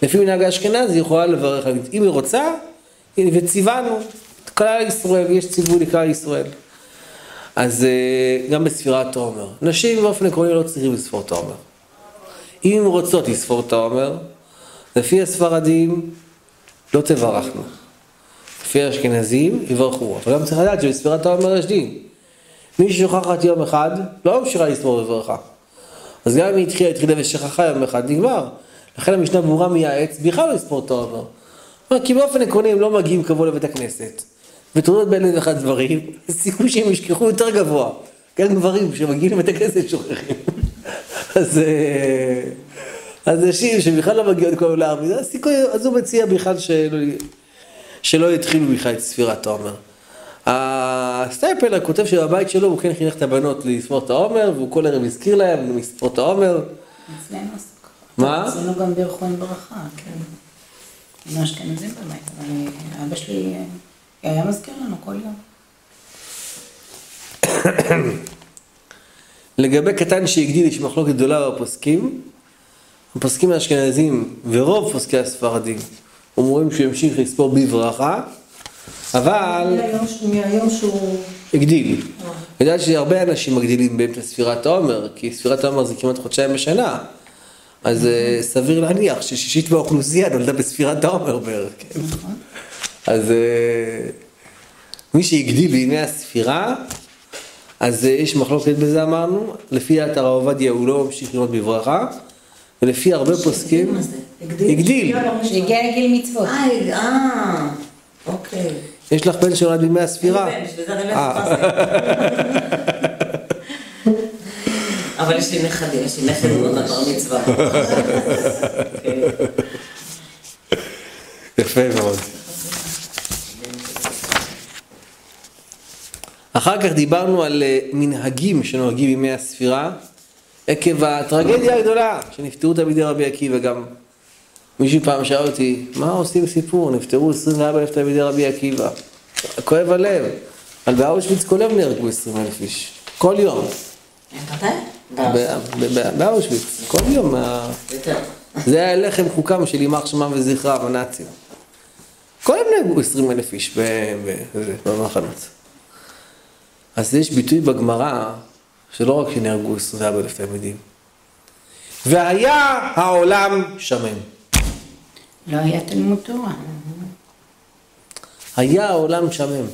לפי 0.01 0.17
מנהג 0.17 0.43
האשכנז 0.43 0.91
היא 0.91 1.01
יכולה 1.01 1.25
לברך, 1.25 1.65
אם 1.93 2.01
היא 2.03 2.09
רוצה, 2.09 2.53
וציוונו, 3.17 3.99
כלל 4.57 4.81
ישראל, 4.87 5.31
יש 5.31 5.49
ציווי 5.49 5.85
לכלל 5.85 6.09
ישראל. 6.09 6.45
אז 7.55 7.83
אה, 7.83 8.47
גם 8.49 8.63
בספירת 8.63 9.15
העומר. 9.15 9.47
נשים 9.61 10.01
באופן 10.01 10.25
עקרוני 10.25 10.53
לא 10.53 10.63
צריכים 10.63 10.93
לספור 10.93 11.21
את 11.21 11.31
העומר. 11.31 11.53
אם 12.65 12.83
רוצות 12.85 13.27
לספור 13.27 13.63
את 13.67 13.73
העומר, 13.73 14.17
לפי 14.95 15.21
הספרדים 15.21 16.09
לא 16.93 17.01
תברכנה. 17.01 17.61
לפי 18.61 18.81
האשכנזים 18.81 19.65
יברכו. 19.69 20.17
אבל 20.23 20.33
גם 20.33 20.45
צריך 20.45 20.59
לדעת 20.59 20.81
שבספירת 20.81 21.25
העומר 21.25 21.57
יש 21.57 21.65
דין. 21.65 21.97
מי 22.79 22.93
ששוכחת 22.93 23.43
יום 23.43 23.61
אחד, 23.61 23.91
לא 24.25 24.41
ממשיכה 24.41 24.67
לספור 24.67 25.01
בברכה. 25.01 25.35
אז 26.25 26.35
גם 26.35 26.47
אם 26.47 26.55
היא 26.55 26.67
התחילה, 26.67 26.89
התחילה 26.89 27.13
ושכחה 27.17 27.65
יום 27.65 27.83
אחד, 27.83 28.11
נגמר. 28.11 28.49
לכן 28.97 29.13
המשנה 29.13 29.41
ברורה 29.41 29.67
מייעץ, 29.67 30.19
בכלל 30.19 30.47
לא 30.47 30.53
לספור 30.53 30.85
את 30.85 30.91
העומר. 30.91 31.23
כי 32.03 32.13
באופן 32.13 32.41
עקרוני 32.41 32.71
הם 32.71 32.79
לא 32.79 32.91
מגיעים 32.91 33.23
קבוע 33.23 33.47
לבית 33.47 33.63
הכנסת. 33.63 34.23
ותעודות 34.75 35.09
באלף 35.09 35.35
ואחד 35.35 35.57
דברים, 35.57 35.99
הסיכוי 36.29 36.69
שהם 36.69 36.91
ישכחו 36.91 37.25
יותר 37.25 37.49
גבוה. 37.49 37.89
גם 38.39 38.55
גברים 38.55 38.95
שמגיעים 38.95 39.39
לבית 39.39 39.55
הכנסת 39.55 39.89
שוכחים. 39.89 40.35
אז, 41.35 41.57
אה, 41.57 42.43
אז 43.25 43.39
נשים 43.43 43.81
שבכלל 43.81 44.15
לא 44.15 44.31
מגיעות 44.31 44.59
כל 44.59 44.75
לערבית, 44.77 45.11
אז 45.11 45.19
הסיכוי, 45.19 45.53
אז 45.73 45.85
הוא 45.85 45.95
מציע 45.95 46.25
בכלל 46.25 46.57
שלא, 46.57 46.99
שלא 48.01 48.33
יתחילו 48.33 48.65
בכלל 48.73 48.93
את 48.93 48.99
ספירת 48.99 49.47
העומר. 49.47 49.73
הסטייפלר 50.45 51.85
כותב 51.85 52.05
שבבית 52.05 52.49
שלו 52.49 52.67
הוא 52.67 52.79
כן 52.79 52.93
חינך 52.97 53.15
את 53.15 53.21
הבנות 53.21 53.65
לספור 53.65 54.05
את 54.05 54.09
העומר, 54.09 54.51
והוא 54.55 54.71
כל 54.71 54.87
ערב 54.87 55.03
הזכיר 55.03 55.35
להם 55.35 55.77
לספור 55.77 56.13
את 56.13 56.17
העומר. 56.17 56.63
אצלנו. 57.25 57.41
מה? 58.17 58.47
אצלנו 58.47 58.75
גם 58.75 58.95
בירכו 58.95 59.25
עם 59.25 59.35
ברכה, 59.35 59.75
כן. 59.97 60.11
היינו 61.25 61.43
אשכנזים 61.43 61.89
בבית, 61.89 62.21
אבל 62.37 62.49
אה, 62.49 63.05
אבא 63.05 63.15
שלי 63.15 63.53
אה, 64.27 64.31
היה 64.31 64.45
מזכיר 64.45 64.73
לנו 64.85 64.95
כל 65.05 65.15
יום. 65.23 65.35
לגבי 69.57 69.93
קטן 69.93 70.27
שהגדיל 70.27 70.65
יש 70.65 70.79
מחלוקת 70.79 71.13
גדולה 71.13 71.49
בפוסקים. 71.49 72.21
הפוסקים 73.15 73.51
האשכנזים 73.51 74.35
ורוב 74.49 74.91
פוסקי 74.91 75.17
הספרדים 75.17 75.77
אומרים 76.37 76.71
שהוא 76.71 76.85
ימשיך 76.85 77.19
לספור 77.19 77.55
בברכה, 77.55 78.21
אבל 79.13 79.79
מהיום 80.33 80.69
שהוא... 80.69 81.17
הגדיל. 81.53 82.01
בגלל 82.59 82.79
שהרבה 82.79 83.23
אנשים 83.23 83.55
מגדילים 83.55 83.97
באמצע 83.97 84.21
ספירת 84.21 84.65
העומר, 84.65 85.07
כי 85.15 85.33
ספירת 85.33 85.63
העומר 85.63 85.83
זה 85.83 85.93
כמעט 85.99 86.19
חודשיים 86.19 86.53
בשנה. 86.53 86.97
אז 87.83 88.05
אה, 88.05 88.39
סביר 88.41 88.79
להניח 88.79 89.21
ששישית 89.21 89.71
מהאוכלוסייה 89.71 90.29
נולדה 90.29 90.53
בספירת 90.53 91.03
העומר 91.03 91.37
בערך, 91.37 91.71
כן. 91.79 91.99
אז 93.07 93.31
אה, 93.31 94.09
מי 95.13 95.23
שהגדיל 95.23 95.71
בימי 95.71 95.99
הספירה, 95.99 96.75
אז 97.79 98.05
אה, 98.05 98.09
יש 98.09 98.35
מחלוקת 98.35 98.75
בזה 98.75 99.03
אמרנו, 99.03 99.53
לפי 99.71 99.95
דעת 99.95 100.17
הרב 100.17 100.27
עובדיה 100.27 100.71
הוא 100.71 100.87
לא 100.87 101.03
ממשיך 101.03 101.33
ללמוד 101.33 101.51
בברכה, 101.51 102.05
ולפי 102.81 103.13
הרבה 103.13 103.37
פוסקים, 103.37 103.93
מה 103.93 104.01
זה? 104.01 104.17
הגדיל. 104.41 105.17
שהגיע 105.43 105.91
לגיל 105.91 106.19
מצוות. 106.19 106.47
אה, 106.47 106.93
אה, 106.93 107.67
אוקיי. 108.27 108.69
יש 109.11 109.27
לך 109.27 109.35
בן 109.35 109.55
שנולד 109.55 109.81
בימי 109.81 110.01
הספירה? 110.01 110.49
אה. 111.09 111.55
אבל 115.19 115.37
יש 115.37 115.51
לי 115.51 115.63
נכדים, 115.63 115.99
יש 116.05 116.17
לי 116.19 116.31
נכד 116.31 116.47
מאוד 116.47 116.71
בבר 116.71 117.01
מצווה. 117.15 117.43
כן. 119.03 119.19
יפה 121.61 121.81
מאוד. 121.95 122.17
אחר 126.67 126.81
כך 126.81 126.93
דיברנו 126.93 127.43
על 127.43 127.63
אה, 127.63 127.79
מנהגים 127.93 128.63
שנוהגים 128.63 129.07
בימי 129.07 129.31
הספירה, 129.31 129.91
עקב 130.67 131.03
הטרגדיה 131.03 131.75
הגדולה 131.75 132.19
שנפטרו 132.31 132.73
תלמידי 132.73 133.03
רבי 133.03 133.25
עקיבא 133.25 133.57
גם. 133.57 133.83
מישהו 134.79 134.99
פעם 135.03 135.25
שאל 135.25 135.47
אותי, 135.47 135.85
מה 135.95 136.09
עושים 136.11 136.47
סיפור? 136.47 136.91
נפטרו 136.91 137.31
24 137.31 137.79
אלף 137.79 137.91
תלמידי 137.91 138.21
רבי 138.21 138.45
עקיבא. 138.45 138.89
כואב 139.65 139.91
הלב. 139.91 140.25
אבל 140.87 140.95
באושוויץ 140.95 141.43
כל 141.43 141.61
יום 141.61 141.77
נהרגו 141.77 142.07
20 142.07 142.37
אלף 142.37 142.61
איש. 142.61 142.91
כל 143.17 143.35
יום. 143.39 143.65
באושוויץ. 146.17 146.81
כל 146.87 146.97
יום. 147.07 147.35
זה 148.65 148.77
היה 148.77 148.95
לחם 148.95 149.29
חוקם 149.35 149.65
של 149.65 149.81
יימח 149.81 150.05
שמם 150.05 150.31
וזכרם, 150.33 150.85
הנאצים. 150.85 151.25
כל 152.43 152.55
יום 152.57 152.67
נהרגו 152.85 152.99
20 152.99 153.31
אלף 153.31 153.53
איש 153.53 153.77
ב- 153.77 153.81
ב- 154.25 154.35
בזה, 154.55 154.73
במחנות. 154.85 155.56
אז 156.97 157.15
יש 157.15 157.31
ביטוי 157.31 157.61
בגמרא, 157.61 158.33
שלא 158.91 159.13
רק 159.13 159.27
שנהרגו 159.33 159.75
24 159.75 160.19
אלף 160.19 160.37
תלמידים. 160.37 160.77
והיה 162.05 162.53
העולם 162.95 163.79
שמן. 163.79 164.17
לא 165.47 165.57
היה 165.57 165.81
תלמוד 165.81 166.19
תורה. 166.23 166.53
היה 168.57 168.89
העולם 168.89 169.31
שמם. 169.31 169.65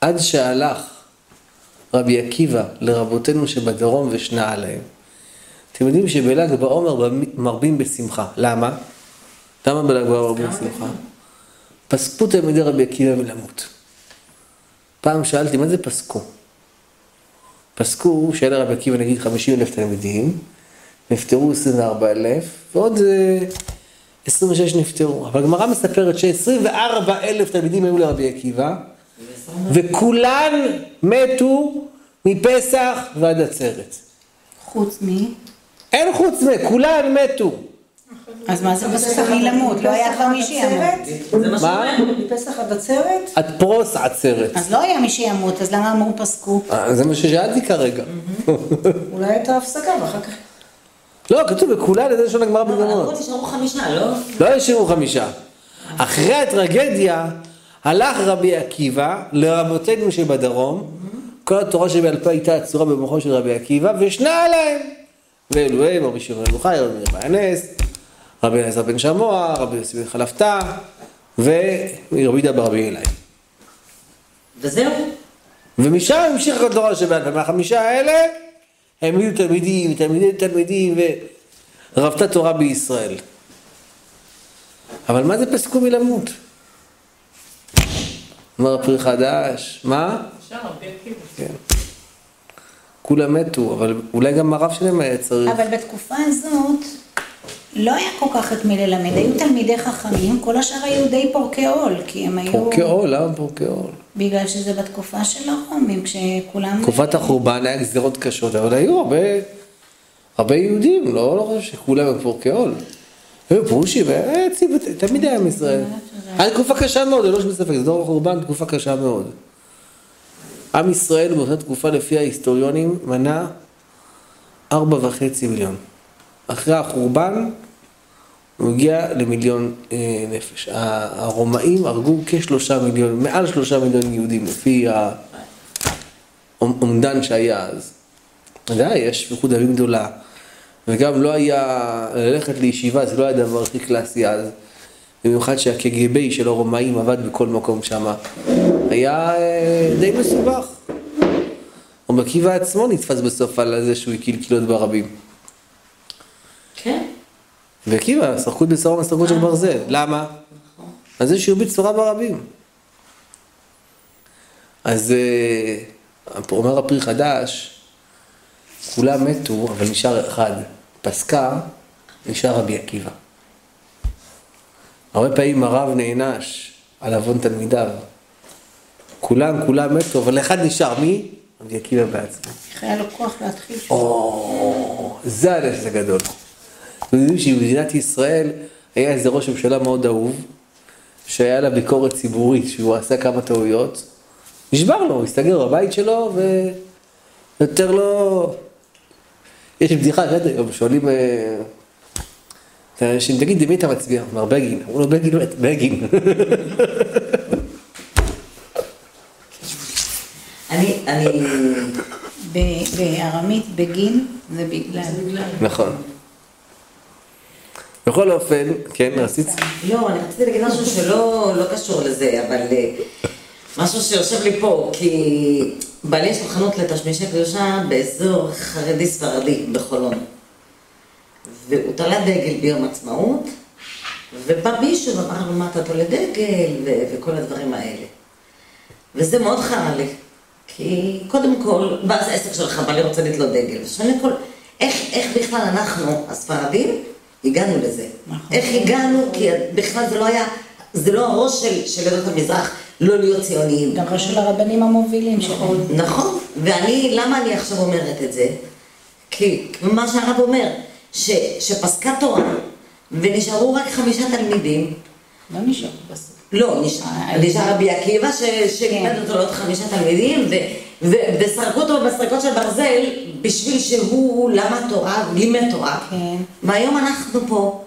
עד 0.00 0.18
שהלך 0.18 0.78
רבי 1.94 2.20
עקיבא 2.20 2.64
לרבותינו 2.80 3.48
שבדרום 3.48 4.08
ושנה 4.12 4.52
עליהם. 4.52 4.80
אתם 5.72 5.86
יודעים 5.86 6.08
שבל"ג 6.08 6.54
בעומר 6.54 7.10
מרבים 7.34 7.78
בשמחה. 7.78 8.26
למה? 8.36 8.76
למה 9.66 9.82
בל"ג 9.82 10.06
בעומר 10.06 10.28
מרבים 10.28 10.50
בשמחה? 10.50 10.86
פסקו 11.88 12.26
תלמידי 12.26 12.60
רבי 12.60 12.82
עקיבא 12.82 13.14
מלמות. 13.14 13.68
פעם 15.00 15.24
שאלתי, 15.24 15.56
מה 15.56 15.68
זה 15.68 15.78
פסקו? 15.78 16.20
פסקו 17.74 18.30
שהיה 18.34 18.50
לרבי 18.50 18.72
עקיבא 18.72 18.96
נגיד 18.96 19.18
50 19.18 19.60
אלף 19.60 19.74
תלמידים, 19.74 20.38
נפטרו 21.10 21.52
24 21.52 22.10
אלף, 22.10 22.44
ועוד 22.74 22.98
אה, 22.98 23.38
26 24.26 24.74
נפטרו. 24.74 25.26
אבל 25.26 25.40
הגמרא 25.40 25.66
מספרת 25.66 26.18
ש-24 26.18 27.10
אלף 27.22 27.50
תלמידים 27.50 27.84
היו 27.84 27.98
לרבי 27.98 28.28
עקיבא, 28.28 28.76
וכולן 29.72 30.52
מתו 31.02 31.84
מפסח 32.24 32.98
ועד 33.20 33.40
עצרת. 33.40 33.96
חוץ 34.64 34.98
מ... 35.02 35.08
אין 35.92 36.14
חוץ 36.14 36.42
מזה, 36.42 36.54
כולן 36.68 37.14
מתו. 37.14 37.52
אז 38.48 38.62
מה 38.62 38.76
זה 38.76 38.88
בסוף 38.88 39.18
מי 39.30 39.42
למות? 39.42 39.82
לא 39.82 39.90
היה 39.90 40.16
כבר 40.16 40.28
מי 40.28 40.42
שימות. 40.42 41.62
מה. 41.62 41.96
מפסח 42.18 42.58
עד 42.58 42.72
עצרת? 42.72 43.30
עד 43.34 43.46
פרוס 43.58 43.96
עצרת. 43.96 44.56
אז 44.56 44.72
לא 44.72 44.80
היה 44.80 45.00
מי 45.00 45.08
שימות, 45.08 45.62
אז 45.62 45.72
למה 45.72 45.92
אמרו 45.92 46.16
פסקו? 46.16 46.62
אה, 46.72 46.94
זה 46.94 47.04
מה 47.04 47.14
ששאלתי 47.14 47.66
כרגע. 47.66 48.02
אולי 49.12 49.26
הייתה 49.26 49.56
הפסקה 49.56 49.90
ואחר 50.02 50.20
כך... 50.20 50.30
לא, 51.30 51.42
כתוב 51.48 51.72
בכולן, 51.72 52.16
זה 52.16 52.24
לשון 52.24 52.42
הגמרא 52.42 52.64
בגמרות. 52.64 53.20
נשארו 53.20 53.42
חמישה, 53.42 53.94
לא? 53.94 54.06
לא 54.40 54.46
השאירו 54.46 54.86
חמישה. 54.86 55.26
אחרי 55.98 56.34
הטרגדיה, 56.34 57.26
הלך 57.84 58.16
רבי 58.18 58.56
עקיבא 58.56 59.22
לרבותינו 59.32 60.12
שבדרום, 60.12 60.90
כל 61.44 61.58
התורה 61.60 61.88
שבעל 61.88 62.16
פה 62.16 62.30
הייתה 62.30 62.58
אצורה 62.58 62.84
במוחו 62.84 63.20
של 63.20 63.32
רבי 63.32 63.54
עקיבא, 63.54 63.92
ושנה 64.00 64.44
עליהם. 64.44 64.80
ואלוהים, 65.50 66.04
רבי 66.04 66.20
שמעון 66.20 66.44
אלוחי, 66.48 66.74
רבי 66.78 66.94
מאיר 67.12 67.26
הנס, 67.26 67.66
רבי 68.42 68.60
אלעזר 68.60 68.82
בן 68.82 68.98
שמוע, 68.98 69.54
רבי 69.58 69.76
יוסי 69.76 69.96
בן 69.96 70.08
חלפתא, 70.08 70.60
ורבי 71.38 71.60
יהודה 72.12 72.52
ברבי 72.52 72.88
אלי. 72.88 73.00
וזהו. 74.60 74.92
ומשם 75.78 76.18
המשיך 76.32 76.60
התורה 76.60 76.94
שבעל 76.94 77.24
פה, 77.24 77.30
מהחמישה 77.30 77.80
האלה, 77.80 78.12
הם 79.02 79.18
היו 79.18 79.36
תלמידים, 79.36 79.94
תלמידי 79.94 80.32
תלמידים, 80.32 80.98
ורבתה 81.96 82.28
תורה 82.28 82.52
בישראל. 82.52 83.14
אבל 85.08 85.22
מה 85.22 85.38
זה 85.38 85.52
פסקו 85.52 85.80
מלמות? 85.80 86.30
אומר 88.58 88.74
הפרי 88.74 88.98
חדש, 88.98 89.80
מה? 89.84 90.22
אפשר, 90.38 90.56
רבי 90.64 90.86
עקיבא. 90.86 91.16
כן. 91.36 91.52
כולם 93.02 93.34
מתו, 93.34 93.74
אבל 93.74 94.00
אולי 94.14 94.32
גם 94.32 94.54
הרב 94.54 94.72
שלהם 94.72 95.00
היה 95.00 95.18
צריך. 95.18 95.50
אבל 95.50 95.76
בתקופה 95.76 96.14
הזאת 96.26 96.84
לא 97.76 97.94
היה 97.94 98.08
כל 98.18 98.26
כך 98.34 98.52
את 98.52 98.64
מי 98.64 98.86
ללמד, 98.86 99.12
היו 99.16 99.38
תלמידי 99.38 99.78
חכמים, 99.78 100.40
כל 100.40 100.56
השאר 100.56 100.78
היו 100.82 101.08
די 101.08 101.30
פורקי 101.32 101.66
עול, 101.66 101.94
כי 102.06 102.26
הם 102.26 102.38
היו... 102.38 102.52
פורקי 102.52 102.80
עול, 102.80 103.14
למה 103.14 103.32
פורקי 103.32 103.64
עול? 103.64 103.90
בגלל 104.16 104.46
שזה 104.46 104.72
בתקופה 104.72 105.24
של 105.24 105.50
הרומים, 105.50 106.02
כשכולם... 106.02 106.78
תקופת 106.82 107.14
החורבן 107.14 107.66
היה 107.66 107.76
גזירות 107.76 108.16
קשות, 108.16 108.54
אבל 108.54 108.74
היו 108.74 108.98
הרבה, 108.98 109.16
הרבה 110.38 110.56
יהודים, 110.56 111.14
לא, 111.14 111.36
לא 111.36 111.42
חושב 111.42 111.72
שכולם 111.72 112.06
הם 112.06 112.18
פורקי 112.22 112.50
עול. 112.50 112.74
היו 113.50 113.66
פרושים, 113.66 114.06
יציב, 114.46 114.70
תמיד 114.98 115.24
היה 115.24 115.36
עם 115.36 115.46
ישראל. 115.46 115.82
היה 116.38 116.50
תקופה 116.50 116.74
קשה 116.74 117.04
מאוד, 117.04 117.24
ללא 117.24 117.42
שום 117.42 117.52
ספק, 117.52 117.74
זה 117.74 117.82
דור 117.82 118.02
החורבן, 118.02 118.40
תקופה 118.40 118.66
קשה 118.66 118.96
מאוד. 118.96 119.30
עם 120.74 120.90
ישראל 120.90 121.34
באותה 121.34 121.56
תקופה, 121.56 121.90
לפי 121.90 122.18
ההיסטוריונים, 122.18 122.98
מנה 123.04 123.46
ארבע 124.72 125.06
וחצי 125.06 125.46
מיליון. 125.46 125.76
אחרי 126.48 126.74
החורבן, 126.74 127.50
הוא 128.56 128.74
הגיע 128.74 129.14
למיליון 129.14 129.74
אה, 129.92 130.24
נפש. 130.30 130.68
הרומאים 130.72 131.86
הרגו 131.86 132.18
כשלושה 132.26 132.78
מיליון, 132.78 133.22
מעל 133.22 133.46
שלושה 133.46 133.78
מיליון 133.78 134.14
יהודים, 134.14 134.44
לפי 134.44 134.86
האומדן 136.60 137.22
שהיה 137.22 137.66
אז. 137.66 137.92
ודאי, 138.70 138.98
יש 138.98 139.22
שפיכות 139.22 139.50
דמים 139.50 139.74
גדולה. 139.74 140.06
וגם 140.88 141.22
לא 141.22 141.32
היה, 141.32 142.06
ללכת 142.14 142.58
לישיבה 142.60 143.06
זה 143.06 143.16
לא 143.16 143.24
היה 143.24 143.36
הדבר 143.36 143.62
הכי 143.62 143.78
קלאסי 143.78 144.26
אז. 144.26 144.48
במיוחד 145.24 145.56
שהקג"ב 145.56 146.30
של 146.30 146.48
הרומאים 146.48 146.98
עבד 146.98 147.26
בכל 147.26 147.46
מקום 147.46 147.82
שם. 147.82 148.06
היה 148.90 149.34
אה, 149.36 149.94
די 150.00 150.10
מסובך. 150.10 150.66
רבי 152.10 152.20
עקיבא 152.20 152.54
עצמו 152.54 152.86
נתפס 152.86 153.20
בסוף 153.20 153.58
על 153.58 153.84
זה 153.84 153.94
שהוא 153.94 154.14
הקיל 154.14 154.36
קילות 154.42 154.62
ברבים. 154.62 155.27
כן. 157.88 157.94
ועקיבא, 157.94 158.38
סרקות 158.38 158.68
בשרו 158.68 158.96
מסרקות 158.96 159.28
של 159.28 159.38
ברזל. 159.38 159.78
למה? 159.88 160.26
על 161.18 161.26
זה 161.26 161.38
שהרביץ 161.38 161.76
תורה 161.76 161.92
ברבים. 161.92 162.40
אז 164.84 165.12
אה, 165.12 165.78
אומר 166.50 166.78
הפרי 166.78 167.00
חדש, 167.00 167.80
כולם 168.94 169.24
מתו, 169.24 169.68
אבל 169.70 169.90
נשאר 169.90 170.28
אחד. 170.28 170.52
פסקה, 171.02 171.60
נשאר 172.26 172.54
רבי 172.54 172.76
עקיבא. 172.76 173.10
הרבה 175.14 175.36
פעמים 175.36 175.64
הרב 175.64 175.94
נענש 175.96 176.72
על 177.00 177.14
עוון 177.14 177.38
תלמידיו. 177.38 177.88
כולם, 179.20 179.66
כולם 179.66 179.96
מתו, 179.96 180.22
אבל 180.22 180.38
אחד 180.38 180.58
נשאר. 180.58 181.00
מי? 181.00 181.28
רבי 181.60 181.76
עקיבא 181.76 182.04
בעצמו. 182.04 182.52
איך 182.74 182.82
היה 182.82 182.96
לו 182.96 183.04
כוח 183.10 183.34
להתחיל? 183.40 183.76
או, 183.90 185.18
זה 185.24 185.56
הנס 185.56 185.86
הגדול. 185.86 186.20
אתם 186.98 187.16
יודעים 187.16 187.38
שבמדינת 187.38 187.94
ישראל 187.94 188.50
היה 188.94 189.12
איזה 189.12 189.28
ראש 189.28 189.48
ממשלה 189.48 189.78
מאוד 189.78 190.06
אהוב, 190.06 190.44
שהיה 191.26 191.60
לה 191.60 191.70
ביקורת 191.70 192.14
ציבורית, 192.14 192.68
שהוא 192.68 192.94
עשה 192.94 193.16
כמה 193.16 193.40
טעויות, 193.40 194.04
נשבר 194.72 195.04
לו, 195.04 195.24
הסתגר 195.24 195.66
בבית 195.66 195.92
שלו, 195.92 196.32
ויותר 197.60 197.90
לא... 197.90 198.54
יש 199.80 199.92
בדיחה 199.92 200.24
אחרת 200.24 200.46
היום, 200.46 200.72
שואלים 200.72 201.08
אה, 201.08 201.56
את 202.96 203.02
האנשים, 203.02 203.38
תגיד, 203.40 203.62
למי 203.62 203.74
אתה 203.74 203.88
מצביע? 203.88 204.20
הוא 204.20 204.28
אומר, 204.30 204.44
בגין. 204.44 204.82
אמרו 204.86 205.00
לו, 205.00 205.08
בגין, 205.08 205.38
מת, 205.38 205.54
בגין. 205.54 206.06
אני, 210.70 210.94
אני, 211.06 211.40
בארמית 212.96 213.64
בגין 213.74 214.26
זה 214.56 214.64
בגלל. 214.64 215.42
נכון. 215.60 215.92
בכל 218.08 218.30
אופן, 218.30 218.66
כן, 218.94 219.10
רצית? 219.16 219.46
לא, 219.88 220.08
אני 220.08 220.18
רציתי 220.18 220.44
להגיד 220.44 220.64
משהו 220.64 220.86
שלא 220.86 221.52
לא 221.56 221.64
קשור 221.74 222.02
לזה, 222.02 222.44
אבל 222.48 222.60
אה, 222.72 222.90
משהו 223.78 224.00
שיושב 224.00 224.42
לי 224.42 224.60
פה, 224.60 224.90
כי 224.92 225.74
בעלי 226.04 226.28
יש 226.28 226.42
לו 226.42 226.48
חנות 226.48 226.78
לתשמישי 226.78 227.26
קדושה 227.26 227.82
באזור 227.88 228.50
חרדי-ספרדי 228.52 229.66
בחולון. 229.72 230.14
והוא 231.68 231.92
תלה 231.94 232.20
דגל 232.20 232.60
ביום 232.60 232.84
עצמאות, 232.84 233.44
ובא 234.46 234.80
מישהו 234.80 235.16
ואמר 235.16 235.46
לו, 235.46 235.52
מה 235.52 235.68
אתה 235.70 235.84
תולה 235.84 236.04
דגל, 236.04 236.70
וכל 237.12 237.30
הדברים 237.30 237.74
האלה. 237.74 238.06
וזה 239.14 239.38
מאוד 239.38 239.58
חרה 239.58 239.94
לי, 239.96 240.06
כי 240.66 241.20
קודם 241.28 241.62
כל, 241.62 241.96
ואז 242.08 242.28
העסק 242.28 242.52
שלך 242.52 242.78
בא 242.86 242.92
לי 242.92 243.02
רוצה 243.02 243.22
לתלות 243.22 243.50
דגל, 243.50 243.78
ושאלה 243.84 244.12
כל, 244.22 244.30
איך, 244.80 244.94
איך 245.12 245.36
בכלל 245.36 245.60
אנחנו, 245.60 246.26
הספרדים, 246.28 247.04
הגענו 247.44 247.78
לזה? 247.78 248.06
נכון. 248.26 248.56
איך 248.56 248.64
הגענו? 248.74 249.26
כי 249.32 249.48
בכלל 249.74 250.04
זה 250.10 250.18
לא 250.18 250.26
היה, 250.26 250.44
זה 250.92 251.12
לא 251.12 251.26
הראש 251.26 251.62
של, 251.62 251.86
של 251.86 252.14
עדות 252.14 252.32
המזרח 252.32 252.70
לא 253.00 253.16
להיות 253.16 253.42
ציוניים. 253.42 253.94
גם 253.94 254.04
לא 254.10 254.18
של 254.18 254.38
הרבנים 254.38 254.82
המובילים 254.82 255.40
שלנו. 255.40 255.74
נכון, 255.94 256.38
ואני, 256.62 257.10
למה 257.12 257.42
אני 257.42 257.54
עכשיו 257.54 257.78
אומרת 257.78 258.22
את 258.24 258.32
זה? 258.32 258.46
כי 259.30 259.66
מה 259.82 260.08
שהרב 260.08 260.40
אומר, 260.40 260.70
ש, 261.12 261.30
שפסקה 261.60 262.14
תורה 262.20 262.42
ונשארו 263.12 263.74
רק 263.74 263.90
חמישה 263.90 264.22
תלמידים, 264.36 264.94
לא 265.54 265.60
נשאר 265.66 265.88
בסוף. 266.10 266.34
לא, 266.52 266.82
נשאר, 266.84 267.06
אה, 267.06 267.38
נשאר 267.38 267.74
רבי 267.74 267.90
עקיבא 267.90 268.28
שלימד 268.78 269.18
אותו 269.22 269.34
לעוד 269.34 269.50
חמישה 269.50 269.84
תלמידים 269.88 270.46
ו- 270.50 270.87
וסרקו 271.02 271.80
אותו 271.80 272.00
בסרקות 272.04 272.42
של 272.42 272.54
ברזל 272.54 273.02
בשביל 273.42 273.78
שהוא 273.78 274.50
למד 274.50 274.82
תורה, 274.88 275.28
לימד 275.34 275.70
תורה. 275.70 275.98
כן. 276.10 276.36
והיום 276.62 276.98
אנחנו 276.98 277.40
פה. 277.48 277.84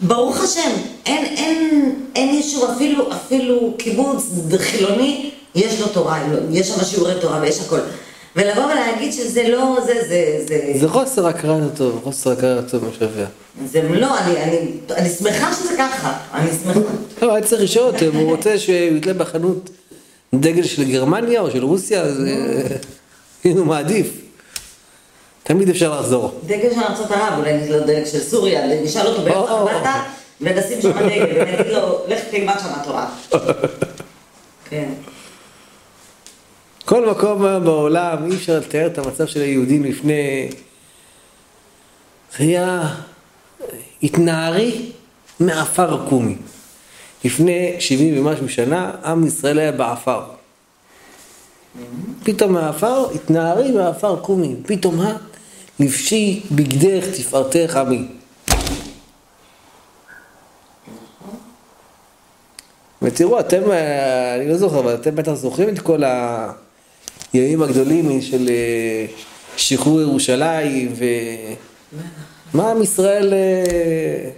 ברוך 0.00 0.44
השם, 0.44 0.70
אין, 1.06 1.24
אין, 1.24 1.92
אין 2.14 2.34
יישוב, 2.34 2.70
אפילו, 2.70 3.12
אפילו 3.12 3.74
קיבוץ 3.78 4.30
חילוני, 4.58 5.30
יש 5.54 5.80
לו 5.80 5.86
תורה, 5.86 6.22
יש 6.50 6.68
שם 6.68 6.84
שיעורי 6.84 7.14
תורה 7.20 7.40
ויש 7.40 7.60
הכל. 7.60 7.78
ולבוא 8.36 8.64
ולהגיד 8.64 9.12
שזה 9.12 9.48
לא, 9.48 9.78
זה, 9.86 9.94
זה, 10.08 10.44
זה, 10.48 10.72
זה 10.80 10.88
חוסר 10.88 11.26
הכרת 11.26 11.72
הטוב, 11.74 12.00
חוסר 12.04 12.30
הכרת 12.30 12.64
הטוב 12.66 12.84
משווע. 12.88 13.26
זה 13.66 13.82
לא, 13.82 14.18
אני, 14.18 14.42
אני, 14.42 14.58
אני 14.90 15.08
שמחה 15.08 15.54
שזה 15.54 15.74
ככה, 15.78 16.12
אני 16.34 16.50
שמחה. 16.62 16.80
לא, 17.22 17.34
היה 17.34 17.44
צריך 17.44 17.62
לשאול 17.62 17.86
אותו, 17.86 18.04
אם 18.04 18.16
הוא 18.16 18.30
רוצה 18.30 18.58
שהוא 18.58 18.96
יתלה 18.96 19.12
בחנות 19.12 19.70
דגל 20.34 20.62
של 20.62 20.84
גרמניה 20.84 21.40
או 21.40 21.50
של 21.50 21.64
רוסיה, 21.64 22.02
אז 22.02 22.24
אה, 23.44 23.54
מעדיף. 23.54 24.10
תמיד 25.42 25.68
אפשר 25.68 26.00
לחזור. 26.00 26.40
דגל 26.46 26.70
של 26.74 26.80
ארצות 26.80 27.10
ערב, 27.10 27.38
אולי 27.38 27.56
נגיד 27.56 27.70
לו 27.70 27.80
דגל 27.80 28.04
של 28.04 28.20
סוריה, 28.20 28.82
נשאל 28.82 29.06
אותו 29.06 29.22
באיפה. 29.22 29.64
באת, 29.64 29.86
ונשים 30.40 30.82
שם 30.82 30.92
דגל, 30.92 31.26
ונגיד 31.36 31.72
לו, 31.72 31.98
לך 32.08 32.20
תלמד 32.30 32.54
שם 32.62 32.82
תורה. 32.84 33.10
כן. 34.70 34.88
כל 36.84 37.10
מקום 37.10 37.44
היום 37.44 37.64
בעולם, 37.64 38.30
אי 38.30 38.36
אפשר 38.36 38.58
לתאר 38.58 38.86
את 38.86 38.98
המצב 38.98 39.26
של 39.26 39.40
היהודים 39.40 39.84
לפני... 39.84 40.50
זה 42.38 42.44
היה... 42.44 42.94
התנערי 44.02 44.92
מעפר 45.40 46.08
קומי. 46.08 46.36
לפני 47.24 47.76
70 47.78 48.18
ומשהו 48.18 48.48
שנה, 48.48 48.90
עם 49.04 49.26
ישראל 49.26 49.58
היה 49.58 49.72
בעפר. 49.72 50.22
פתאום 52.24 52.52
מהעפר, 52.52 53.10
התנערי 53.14 53.70
מעפר 53.70 54.16
קומי. 54.16 54.54
פתאום 54.66 54.96
מה? 54.96 55.16
לבשי 55.80 56.42
בגדך 56.50 57.04
תפארתך 57.16 57.76
עמי. 57.76 58.06
ותראו, 63.02 63.40
אתם, 63.40 63.70
אה, 63.70 64.36
אני 64.36 64.48
לא 64.48 64.56
זוכר, 64.56 64.78
אבל 64.78 64.94
אתם 64.94 65.16
בטח 65.16 65.32
זוכרים 65.34 65.68
את 65.68 65.78
כל 65.78 66.02
הימים 67.32 67.62
הגדולים 67.62 68.20
של 68.20 68.48
אה, 68.48 69.06
שחרור 69.56 70.00
ירושלים, 70.00 70.92
ומה 72.54 72.70
עם 72.70 72.82
ישראל 72.82 73.34
אה, 73.34 74.30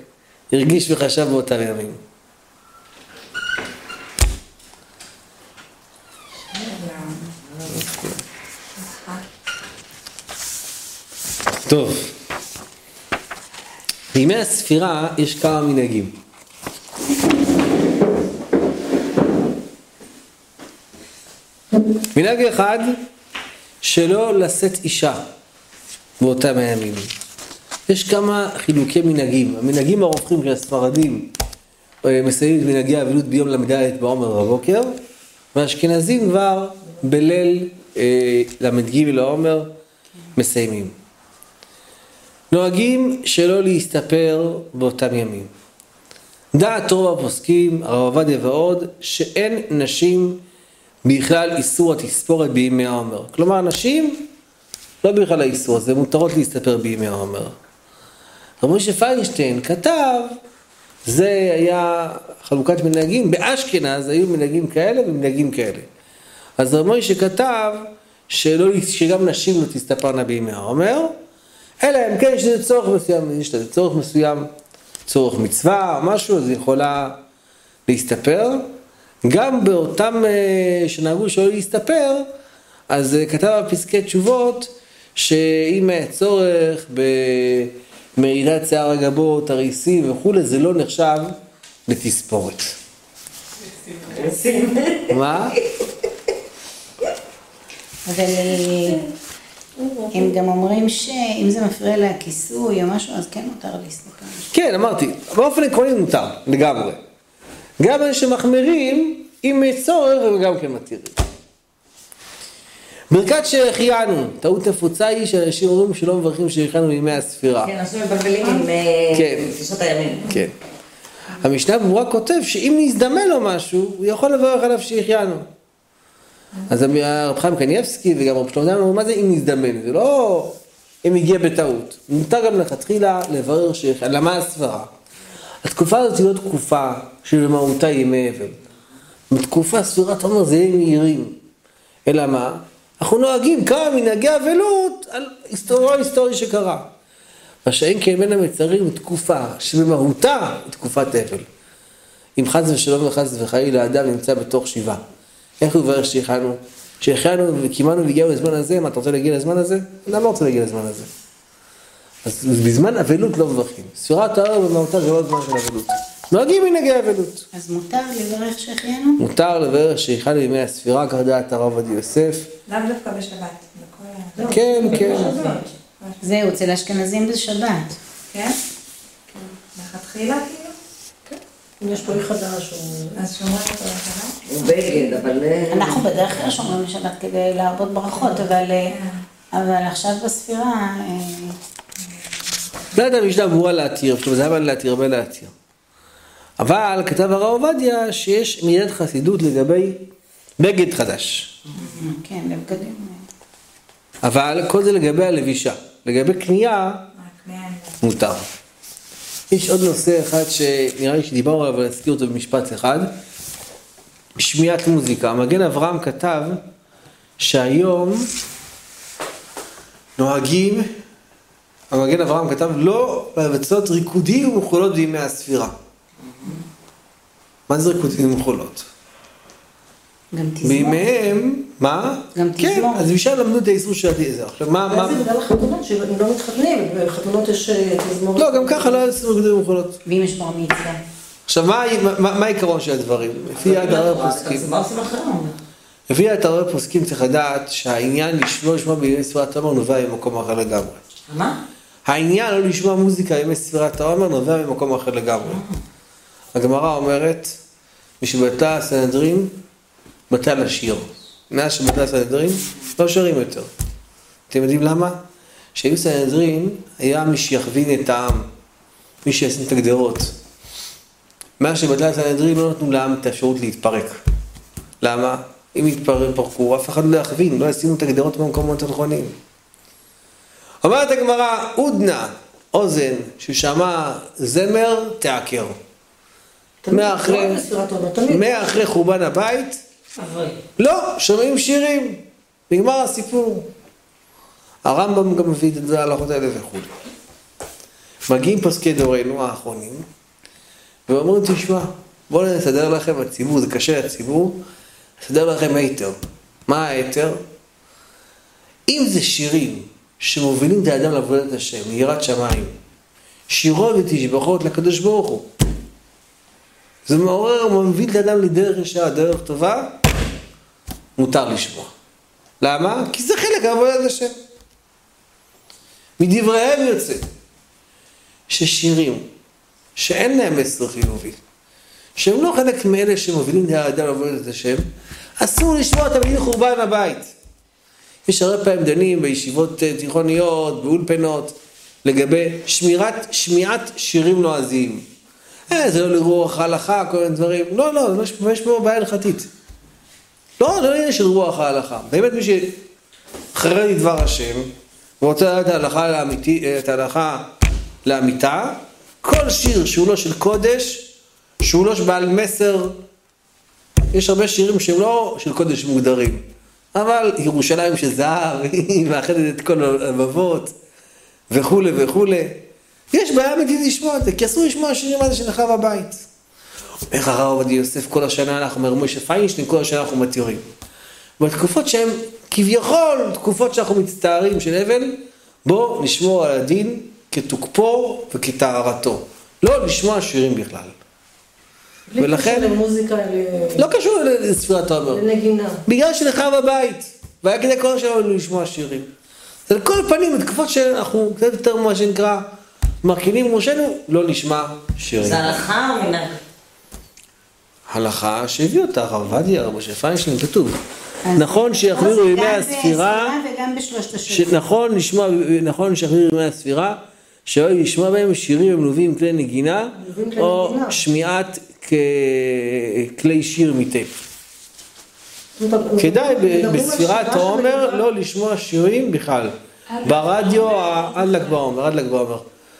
הרגיש 0.53 0.91
וחשב 0.91 1.27
באותם 1.31 1.61
ימים. 1.61 1.93
טוב, 11.69 11.97
בימי 14.15 14.35
הספירה 14.35 15.09
יש 15.19 15.35
כמה 15.35 15.61
מנהגים. 15.61 16.11
מנהג 22.17 22.41
אחד, 22.41 22.79
שלא 23.81 24.39
לשאת 24.39 24.85
אישה 24.85 25.15
באותם 26.21 26.59
הימים. 26.59 26.95
יש 27.89 28.03
כמה 28.03 28.51
חילוקי 28.57 29.03
מנהגים. 29.03 29.57
המנהגים 29.59 30.03
הרופחים 30.03 30.43
של 30.43 30.49
הספרדים 30.49 31.29
אה, 32.05 32.21
מסיימים 32.25 32.61
את 32.61 32.67
מנהגי 32.67 32.97
האבלות 32.97 33.25
ביום 33.25 33.49
ל"ד 33.49 34.01
בעומר 34.01 34.43
בבוקר, 34.43 34.81
והאשכנזים 35.57 36.31
כבר 36.31 36.69
בליל 37.03 37.69
אה, 37.97 38.43
ל"ג 38.61 38.97
לעומר 38.97 39.71
מסיימים. 40.39 41.04
נוהגים 42.55 43.23
שלא 43.25 43.63
להסתפר 43.63 44.59
באותם 44.75 45.15
ימים. 45.15 45.47
דעת 46.55 46.93
רוב 46.93 47.19
הפוסקים, 47.19 47.83
הרב 47.83 48.17
עובדיה 48.17 48.39
ועוד, 48.43 48.85
שאין 49.01 49.63
נשים 49.71 50.39
בכלל 51.05 51.57
איסור 51.57 51.93
התספורת 51.93 52.51
בימי 52.51 52.87
העומר. 52.87 53.27
כלומר, 53.35 53.61
נשים, 53.61 54.27
לא 55.05 55.13
בכלל 55.13 55.41
האיסור 55.41 55.77
הזה, 55.77 55.95
מותרות 55.95 56.37
להסתפר 56.37 56.77
בימי 56.77 57.07
העומר. 57.07 57.47
רב 58.63 58.71
משה 58.71 58.93
פיינשטיין 58.93 59.61
כתב, 59.63 60.21
זה 61.07 61.51
היה 61.55 62.13
חלוקת 62.43 62.85
מנהגים, 62.85 63.31
באשכנז 63.31 64.09
היו 64.09 64.27
מנהגים 64.27 64.67
כאלה 64.67 65.01
ומנהגים 65.01 65.51
כאלה. 65.51 65.81
אז 66.59 66.75
רב 66.75 66.87
משה 66.87 67.15
כתב 67.15 67.73
שלא, 68.29 68.81
שגם 68.81 69.29
נשים 69.29 69.61
לא 69.61 69.67
תסתפרנה 69.73 70.25
בימי 70.25 70.53
העומר, 70.53 71.07
אלא 71.83 71.99
אם 71.99 72.19
כן 72.19 72.33
יש 72.35 72.45
לזה 72.45 72.65
צורך 72.65 72.89
מסוים, 72.89 73.41
יש 73.41 73.55
לזה 73.55 73.73
צורך 73.73 73.97
מסוים, 73.97 74.45
צורך 75.07 75.39
מצווה 75.39 75.99
או 75.99 76.03
משהו, 76.03 76.37
אז 76.37 76.49
היא 76.49 76.57
יכולה 76.57 77.11
להסתפר. 77.89 78.51
גם 79.29 79.65
באותם 79.65 80.23
אה, 80.25 80.89
שנהגו 80.89 81.31
שלא 81.31 81.49
להסתפר, 81.49 82.23
אז 82.89 83.15
אה, 83.15 83.27
כתב 83.27 83.63
בפסקי 83.67 84.03
תשובות 84.03 84.81
שאם 85.15 85.91
היה 85.91 86.07
צורך 86.07 86.87
במרידת 88.17 88.69
שיער 88.69 88.91
הגבות, 88.91 89.51
הריסים 89.51 90.11
וכולי, 90.11 90.43
זה 90.43 90.59
לא 90.59 90.75
נחשב 90.75 91.19
לתספורת. 91.89 92.63
מה? 95.15 95.51
אבל 98.07 98.25
אה, 98.25 98.97
הם 100.15 100.33
גם 100.35 100.49
אומרים 100.49 100.89
שאם 100.89 101.47
זה 101.51 101.65
מפריע 101.65 101.97
לכיסוי 101.97 102.83
או 102.83 102.89
משהו, 102.89 103.15
אז 103.15 103.27
כן 103.31 103.45
מותר 103.55 103.79
להסתכל. 103.85 104.25
כן, 104.53 104.75
אמרתי, 104.75 105.11
באופן 105.37 105.63
עקרוני 105.63 105.93
מותר, 105.93 106.25
לגמרי. 106.47 106.93
גם 107.83 108.03
אלה 108.03 108.15
שמחמירים, 108.15 109.25
אם 109.45 109.63
יש 109.67 109.87
צורך, 109.87 110.23
הם 110.23 110.43
גם 110.43 110.59
כן 110.61 110.73
מתירים. 110.73 111.05
ברכת 113.11 113.47
שהחיינו, 113.47 114.25
טעות 114.41 114.67
נפוצה 114.69 115.07
היא 115.07 115.27
שאנשים 115.27 115.69
אומרים 115.69 115.95
שלא 115.95 116.15
מברכים 116.15 116.51
שהחיינו 116.51 116.87
מימי 116.87 117.13
הספירה. 117.13 117.67
כן, 117.67 117.79
אנשים 117.79 118.01
מבלבלים 118.03 118.47
עם 118.47 118.69
אה, 118.69 119.13
כן. 119.19 119.45
תשעות 119.61 119.81
הימים. 119.81 120.21
כן. 120.31 120.47
המשנה 121.43 121.79
ברורה 121.79 122.11
כותב 122.11 122.35
שאם 122.43 122.77
נזדמן 122.79 123.29
לו 123.29 123.41
משהו, 123.41 123.95
הוא 123.99 124.07
יכול 124.07 124.35
לברך 124.35 124.65
עליו 124.65 124.81
שהחיינו. 124.81 125.35
אז 126.71 126.83
הרב 127.03 127.39
חיים 127.39 127.57
קניאבסקי 127.57 128.15
וגם 128.19 128.37
רב 128.37 128.51
שלמה 128.55 128.75
אמרו, 128.75 128.93
מה 128.93 129.05
זה 129.05 129.13
אם 129.13 129.33
נזדמן? 129.33 129.83
זה 129.83 129.93
לא 129.93 130.53
אם 131.05 131.15
הגיע 131.15 131.39
בטעות. 131.39 131.97
מותר 132.09 132.47
גם 132.47 132.61
לכתחילה 132.61 133.21
לברר 133.33 133.73
שהחיינו. 133.73 134.15
למה 134.15 134.37
הסברה? 134.37 134.85
התקופה 135.65 135.99
הזאת 135.99 136.19
היא 136.19 136.27
לא 136.27 136.33
תקופה 136.33 136.93
שבמהותה 137.25 137.91
ימי 137.91 138.31
אבל. 138.31 138.47
בתקופה 139.33 139.83
ספירת 139.83 140.23
עומר 140.23 140.45
זה 140.45 140.57
ימים 140.57 140.79
מהירים. 140.79 141.33
אלא 142.09 142.27
מה? 142.27 142.57
אנחנו 143.01 143.19
נוהגים 143.19 143.65
כמה 143.65 143.91
מנהגי 143.97 144.29
אבלות 144.37 145.07
על 145.11 145.27
היסטוריה 145.51 145.97
היסטורי 145.97 146.35
שקרה. 146.35 146.83
מה 147.67 147.73
שאין 147.73 147.99
כן 148.01 148.19
בין 148.19 148.33
המצרים 148.33 148.91
תקופה 148.91 149.41
שבמהותה 149.59 150.55
היא 150.65 150.73
תקופת 150.73 151.07
אבל. 151.15 151.39
אם 152.39 152.49
חס 152.49 152.71
ושלום 152.71 153.07
וחס 153.07 153.35
וחלילה 153.39 153.83
האדם 153.83 154.07
נמצא 154.07 154.35
בתוך 154.35 154.69
שבעה, 154.69 154.97
איך 155.61 155.75
הוא 155.75 155.83
יברך 155.83 156.05
שהחיינו? 156.05 156.55
שהחיינו 157.01 157.63
וקימנו 157.63 158.05
והגיענו 158.05 158.33
לזמן 158.33 158.55
הזה, 158.55 158.81
מה 158.81 158.89
אתה 158.89 158.97
רוצה 158.97 159.11
להגיע 159.11 159.37
לזמן 159.37 159.59
הזה? 159.59 159.79
אדם 160.09 160.23
לא 160.23 160.29
רוצה 160.29 160.45
להגיע 160.45 160.65
לזמן 160.65 160.81
הזה. 160.87 161.03
אז 162.27 162.45
בזמן 162.67 162.97
אבלות 162.97 163.37
לא 163.39 163.47
מברכים. 163.47 163.85
ספירת 163.97 164.39
הערב 164.39 164.65
במהותה 164.65 165.01
זה 165.01 165.11
לא 165.11 165.23
זמן 165.23 165.39
של 165.47 165.53
אבלות. 165.69 165.87
נוהגים 166.33 166.63
מנהגי 166.65 166.91
אבלות. 166.99 167.45
אז 167.53 167.71
מותר 167.71 168.01
לברך 168.21 168.59
שהחיינו? 168.59 169.13
מותר 169.19 169.59
לברך 169.59 169.99
שהחיינו 169.99 170.41
ימי 170.41 170.61
הספירה, 170.61 171.07
כך 171.09 171.15
דעת 171.15 171.53
הרב 171.53 171.73
עובדיה 171.73 171.95
יוסף. 171.97 172.37
לאו 172.69 172.79
דווקא 172.89 173.11
בשבת. 173.19 173.41
בכל 173.81 174.43
ה- 174.49 174.53
כן, 174.53 174.87
כן. 174.99 175.17
זהו, 176.23 176.49
אצל 176.49 176.71
האשכנזים 176.71 177.27
זה 177.33 177.39
שבת. 177.39 177.95
כן? 178.33 178.51
מלכתחילה 179.79 180.37
כאילו? 180.47 180.64
אם 181.85 181.93
יש 181.93 182.01
פה 182.01 182.13
אי 182.13 182.23
חדש 182.23 182.73
או... 182.73 182.79
אז 183.23 183.37
שומרים 183.37 183.57
אותו 183.57 183.85
לשבת? 183.85 184.51
הוא 184.51 184.63
בגד, 184.63 185.13
אבל... 185.13 185.45
אה, 185.45 185.73
אנחנו 185.73 186.01
בדרך 186.01 186.39
כלל 186.41 186.51
שומרים 186.51 186.89
שבת 186.89 187.13
כדי 187.21 187.55
להרבות 187.55 187.95
ברכות, 187.95 188.41
אבל, 188.41 188.71
אה, 188.71 188.93
אבל 189.53 189.83
עכשיו 189.87 190.13
בספירה, 190.25 190.97
אה, 191.01 191.19
לא 192.99 193.03
יודע 193.03 193.19
אם 193.19 193.29
משנה 193.29 193.47
ברורה 193.47 193.73
להתיר, 193.73 194.17
פשוט 194.17 194.35
זה 194.35 194.47
היה 194.47 194.59
להתיר, 194.59 194.91
הרבה 194.91 195.09
להתיר. 195.09 195.49
אבל 196.59 197.03
כתב 197.07 197.33
הרב 197.33 197.65
עובדיה 197.65 198.13
שיש 198.13 198.63
מידת 198.63 198.91
חסידות 198.91 199.43
לגבי 199.43 199.93
בגד 200.61 200.95
חדש. 200.95 201.51
כן, 202.25 202.41
לבגדים. 202.49 202.95
אבל 204.23 204.63
כל 204.69 204.85
זה 204.85 204.93
לגבי 204.93 205.25
הלבישה. 205.25 205.75
לגבי 206.07 206.35
קנייה, 206.35 206.93
מותר. 208.03 208.33
יש 209.55 209.71
עוד 209.71 209.81
נושא 209.81 210.21
אחד 210.21 210.43
שנראה 210.49 211.17
לי 211.17 211.23
שדיברנו 211.23 211.65
עליו, 211.65 211.75
אבל 211.75 211.89
נזכיר 211.89 212.13
אותו 212.13 212.27
במשפט 212.27 212.73
אחד. 212.73 212.99
שמיעת 214.39 214.89
מוזיקה. 214.89 215.31
המגן 215.31 215.63
אברהם 215.63 215.99
כתב 215.99 216.43
שהיום 217.39 218.25
נוהגים, 220.19 220.83
המגן 221.91 222.21
אברהם 222.21 222.51
כתב 222.51 222.71
לא 222.77 223.31
לבצעות 223.37 223.91
ריקודים 223.91 224.57
ומחולות 224.57 224.95
בימי 224.95 225.19
הספירה. 225.19 225.69
מה 227.71 227.79
זה 227.79 227.91
ריקודים 227.91 228.33
ומחולות? 228.33 228.85
גם 230.37 230.47
תזמור. 230.55 230.69
בימיהם, 230.69 231.63
מה? 231.81 232.21
גם 232.39 232.53
כן, 232.59 232.75
תזמורת. 232.75 233.01
אז 233.01 233.11
משם 233.11 233.39
למדו 233.39 233.59
את 233.59 233.69
האיסור 233.69 233.95
של 233.95 234.13
זה. 234.37 234.45
עכשיו, 234.45 234.71
מה, 234.71 234.89
מה? 234.97 235.09
זה 235.09 235.23
בגלל 235.23 235.37
החתונות, 235.37 235.85
שהם 235.85 236.19
לא 236.21 236.35
מתחתנים, 236.35 236.89
בחתונות 237.07 237.49
יש 237.49 237.71
אה, 237.71 237.97
תזמורת. 238.11 238.41
לא, 238.41 238.55
גם 238.55 238.67
ככה 238.67 238.91
לא 238.91 238.97
היה 238.97 239.07
איסור 239.07 239.31
ריקודים 239.31 239.59
ומחולות. 239.59 239.99
ואם 240.07 240.21
יש 240.25 240.35
בר 240.35 240.51
מצווה. 240.57 240.95
עכשיו, 241.45 241.65
מה, 242.19 242.47
העיקרון 242.47 242.81
של 242.81 242.93
הדברים? 242.93 243.31
לפי 243.53 243.69
יד 243.69 243.93
הרב 243.93 244.31
פוסקים. 244.31 244.57
אז 244.57 244.69
מה 244.69 244.79
עושים 244.79 244.99
אחרים? 244.99 245.25
לפי 246.11 246.31
הרב 246.31 246.73
פוסקים 246.73 247.05
צריך 247.05 247.23
לדעת 247.23 247.69
שהעניין 247.69 248.37
לשמוע 248.37 248.75
לשמוע 248.75 248.95
בימי 248.95 249.25
ספירת 249.25 249.57
העומר 249.57 249.73
נובע 249.73 250.07
ממקום 250.07 250.39
אחר 250.39 250.55
לגמרי. 250.55 250.95
מה? 251.37 251.65
העניין 252.07 252.55
לא 252.55 252.61
לשמוע 252.61 252.95
מוזיקה 252.95 253.35
בימי 253.35 253.57
ספירת 253.57 254.01
העומר 254.01 254.29
נובע 254.29 254.57
ממקום 254.57 254.95
אחר 254.95 255.11
לגמרי. 255.11 255.55
הגמרא 256.55 256.97
אומרת, 256.97 257.49
משבטה 258.23 258.77
הסנהדרין, 258.77 259.49
בטל 260.31 260.63
השיר. 260.63 260.97
מאז 261.51 261.73
שבטל 261.73 262.01
הסנהדרין, 262.01 262.51
לא 262.99 263.09
שרים 263.09 263.35
יותר. 263.39 263.63
אתם 264.49 264.63
יודעים 264.63 264.83
למה? 264.83 265.11
שהיו 265.75 265.97
סנהדרין, 265.97 266.69
היה 266.99 267.25
מי 267.25 267.37
שיכווין 267.37 268.01
את 268.01 268.09
העם, 268.09 268.43
מי 269.27 269.33
שישים 269.33 269.67
את 269.67 269.73
הגדרות. 269.73 270.19
מאז 271.61 271.79
שבטל 271.79 272.05
הסנהדרין 272.05 272.57
לא 272.57 272.71
נתנו 272.71 272.91
לעם 272.91 273.15
את 273.21 273.27
האפשרות 273.27 273.61
להתפרק. 273.61 274.05
למה? 275.03 275.37
אם 275.77 275.89
יתפרקו, 275.89 276.77
אף 276.77 276.89
אחד 276.89 277.05
לא 277.05 277.17
יכווין, 277.17 277.59
לא 277.59 277.67
ישימו 277.67 277.95
את 277.95 278.03
הגדרות 278.03 278.37
במקומות 278.37 278.83
הנכונים. 278.83 279.25
אומרת 280.85 281.11
הגמרא, 281.11 281.69
עודנה, 281.77 282.29
אוזן, 282.75 283.15
ששמע 283.39 284.13
זמר, 284.37 285.11
תעקר. 285.19 285.67
מאחרי- 286.93 287.57
לא. 287.71 288.37
מאחרי 288.39 288.87
חורבן 288.87 289.23
הבית. 289.23 289.84
לא, 290.79 291.19
שומעים 291.19 291.59
שירים. 291.59 292.15
נגמר 292.71 293.01
הסיפור. 293.01 293.71
הרמב"ם 294.85 295.37
גם 295.37 295.51
מביא 295.51 295.71
את 295.71 295.91
ההלכות 295.91 296.31
האלה 296.31 296.49
וכו'. 296.59 296.79
מגיעים 298.31 298.61
פוסקי 298.61 298.93
דורנו 298.93 299.43
האחרונים, 299.43 299.93
ואומרים, 301.09 301.43
תשמע, 301.45 301.81
בואו 302.31 302.47
נסדר 302.47 302.89
לכם, 302.89 303.21
הציבור, 303.21 303.61
זה 303.61 303.67
קשה 303.71 304.01
לציבור, 304.07 304.61
נסדר 305.23 305.57
לכם 305.57 305.75
היתר. 305.75 306.13
מה 306.69 306.87
ההיתר? 306.89 307.35
אם 308.89 309.07
זה 309.09 309.23
שירים 309.23 309.83
שמובילים 310.19 310.83
את 310.83 310.89
האדם 310.89 311.13
לעבודת 311.13 311.53
השם, 311.53 311.91
ליראת 311.91 312.23
שמיים, 312.23 312.65
שירו 313.49 313.93
ותשבחות 313.99 314.65
לקדוש 314.65 314.99
ברוך 314.99 315.29
הוא. 315.29 315.47
זה 317.07 317.17
מעורר, 317.17 317.69
מוביל 317.69 318.11
את 318.11 318.17
האדם 318.17 318.43
לדרך 318.43 318.79
ישרה, 318.79 319.11
דרך 319.11 319.41
טובה, 319.41 319.89
מותר 321.19 321.49
לשמוע. 321.49 321.85
למה? 322.63 323.05
כי 323.13 323.23
זה 323.23 323.35
חלק 323.37 323.65
מעבודת 323.65 324.07
השם. 324.07 324.27
מדבריהם 326.21 326.87
יוצא 326.87 327.15
ששירים 328.49 329.23
שאין 329.95 330.39
להם 330.39 330.57
מסר 330.57 330.89
חיובי, 330.89 331.33
שהם 332.17 332.43
לא 332.43 332.53
חלק 332.57 332.85
מאלה 332.85 333.17
שמובילים 333.17 333.65
את 333.65 333.71
האדם 333.71 334.07
לעבודת 334.07 334.47
השם, 334.47 334.77
אסור 335.39 335.75
לשמוע 335.75 336.09
אותם 336.09 336.37
חורבן 336.37 336.81
הבית. 336.81 337.19
יש 338.29 338.43
הרבה 338.43 338.65
פעמים 338.65 338.85
דנים 338.85 339.23
בישיבות 339.23 339.83
אה, 339.83 339.93
תיכוניות, 339.99 340.85
באולפנות, 340.85 341.59
לגבי 342.05 342.49
שמירת, 342.67 343.27
שמיעת 343.31 343.91
שירים 343.97 344.43
נועזיים. 344.43 345.01
אה, 345.73 345.91
זה 345.91 346.01
לא 346.01 346.15
לרוח 346.17 346.59
ההלכה, 346.59 347.05
כל 347.11 347.17
מיני 347.17 347.37
דברים. 347.37 347.65
לא, 347.73 347.95
לא, 347.95 348.23
יש 348.53 348.61
פה 348.61 348.81
בעיה 348.85 348.97
הלכתית. 348.97 349.47
לא, 350.61 350.83
לא 350.83 350.95
עניין 350.95 351.13
של 351.13 351.25
רוח 351.25 351.59
ההלכה. 351.59 352.01
באמת 352.11 352.33
מי 352.33 352.41
שחרד 352.43 353.91
לדבר 353.91 354.23
השם, 354.23 354.61
ורוצה 355.23 355.45
לדעת 355.45 355.67
את 355.67 355.73
ההלכה, 355.73 356.09
לאמיתי, 356.09 356.79
את 356.79 356.89
ההלכה 356.89 357.45
לאמיתה, 358.07 358.73
כל 359.21 359.51
שיר 359.51 359.85
שהוא 359.85 360.09
לא 360.09 360.17
של 360.17 360.33
קודש, 360.33 361.15
שהוא 361.63 361.87
לא 361.87 361.95
בעל 362.07 362.29
מסר, 362.29 362.89
יש 364.15 364.29
הרבה 364.29 364.49
שירים 364.49 364.81
שהם 364.81 365.01
לא 365.01 365.37
של 365.39 365.53
קודש 365.53 365.85
מוגדרים, 365.85 366.43
אבל 366.95 367.33
ירושלים 367.39 367.97
של 367.97 368.15
זהב, 368.15 368.59
היא 368.73 369.07
מאחדת 369.07 369.55
את 369.55 369.61
כל 369.61 369.85
הלבבות, 369.85 370.71
וכולי 371.51 371.93
וכולי. 371.97 372.49
יש 373.13 373.33
בעיה 373.33 373.55
אמיתית 373.55 373.81
לשמוע 373.87 374.17
את 374.17 374.25
זה, 374.25 374.33
כי 374.33 374.45
אסור 374.45 374.65
לשמוע 374.65 374.95
שירים 374.95 375.23
האלה 375.23 375.35
של 375.35 375.49
נחרב 375.49 375.71
הבית. 375.71 376.34
אומר 377.13 377.29
הרב 377.29 377.53
עובדיה 377.53 377.77
יוסף, 377.77 378.07
כל 378.11 378.25
השנה 378.25 378.59
אנחנו, 378.59 378.87
אומר 378.89 379.05
משה 379.05 379.21
פיינשטיין, 379.21 379.67
כל 379.69 379.79
השנה 379.81 380.01
אנחנו 380.01 380.17
מתירים. 380.17 380.57
בתקופות 381.41 381.89
שהן 381.89 382.09
כביכול 382.51 383.31
תקופות 383.35 383.75
שאנחנו 383.75 383.95
מצטערים 383.95 384.61
של 384.61 384.75
אבל, 384.87 385.03
בוא 385.67 386.05
נשמור 386.05 386.45
על 386.47 386.53
הדין 386.61 387.01
כתוקפו 387.33 388.23
וכטהרתו. 388.35 389.23
לא 389.63 389.87
לשמוע 389.87 390.21
שירים 390.21 390.55
בכלל. 390.55 390.81
בלי 392.13 392.23
ולכן- 392.23 392.57
קשר 392.57 392.67
למוזיקה, 392.67 393.15
ל- 393.15 393.81
לא 393.81 393.87
קשור 393.87 394.19
לספירת 394.41 394.91
העומר. 394.91 395.15
לנגינה. 395.15 395.69
בגלל 395.89 396.15
שנחרב 396.15 396.55
הבית, 396.55 396.97
והיה 397.45 397.59
כדי 397.63 397.81
כל 397.81 397.97
השנה 397.97 398.11
לנו 398.11 398.35
לשמוע 398.35 398.67
שירים. 398.67 399.01
אז 399.71 399.77
על 399.77 399.81
כל 399.83 400.03
פנים, 400.09 400.39
בתקופות 400.39 400.69
שאנחנו 400.69 401.33
קצת 401.37 401.53
יותר 401.53 401.77
מה 401.77 401.95
שנקרא 401.95 402.41
מרכינים 403.05 403.55
ראשנו, 403.55 403.97
לא 404.09 404.29
נשמע 404.29 404.65
שירים. 404.99 405.27
זה 405.27 405.39
הלכה 405.39 405.91
או 406.03 406.09
מנהג? 406.09 406.29
הלכה 407.95 408.49
שהביא 408.49 408.83
אותה 408.83 409.05
הרב 409.05 409.33
עובדיה, 409.33 409.63
רב 409.63 409.77
משה 409.77 409.95
פיינשטיין, 409.95 410.39
כתוב. 410.39 410.77
נכון 411.39 411.75
שיחמירו 411.75 412.17
פה 412.17 412.25
זה 412.25 412.31
ימי 412.31 412.47
הספירה. 412.47 413.41
נכון 414.53 414.91
נכון 415.63 415.97
שיחמירו 415.97 416.29
ימי 416.33 416.45
הספירה, 416.45 416.95
שלא 417.45 417.71
לשמוע 417.71 418.11
בהם 418.11 418.35
שירים 418.35 418.73
המלווים 418.73 419.11
עם 419.11 419.17
כלי 419.17 419.33
נגינה, 419.33 419.89
או. 420.39 420.75
שמיעת 420.91 421.59
כלי 423.19 423.43
שיר 423.43 423.75
מטייפ. 423.79 424.29
כדאי 425.99 426.35
בספירת 426.73 427.29
העומר 427.29 427.97
לא 427.97 428.15
לשמוע 428.15 428.57
שירים 428.57 429.13
בכלל. 429.13 429.49
ברדיו 430.07 430.69
עד 431.15 431.29
ל"ג 431.29 431.43
בעומר, 431.43 431.87
עד 431.87 431.95
ל"ג 431.95 432.09
בעומר. 432.11 432.39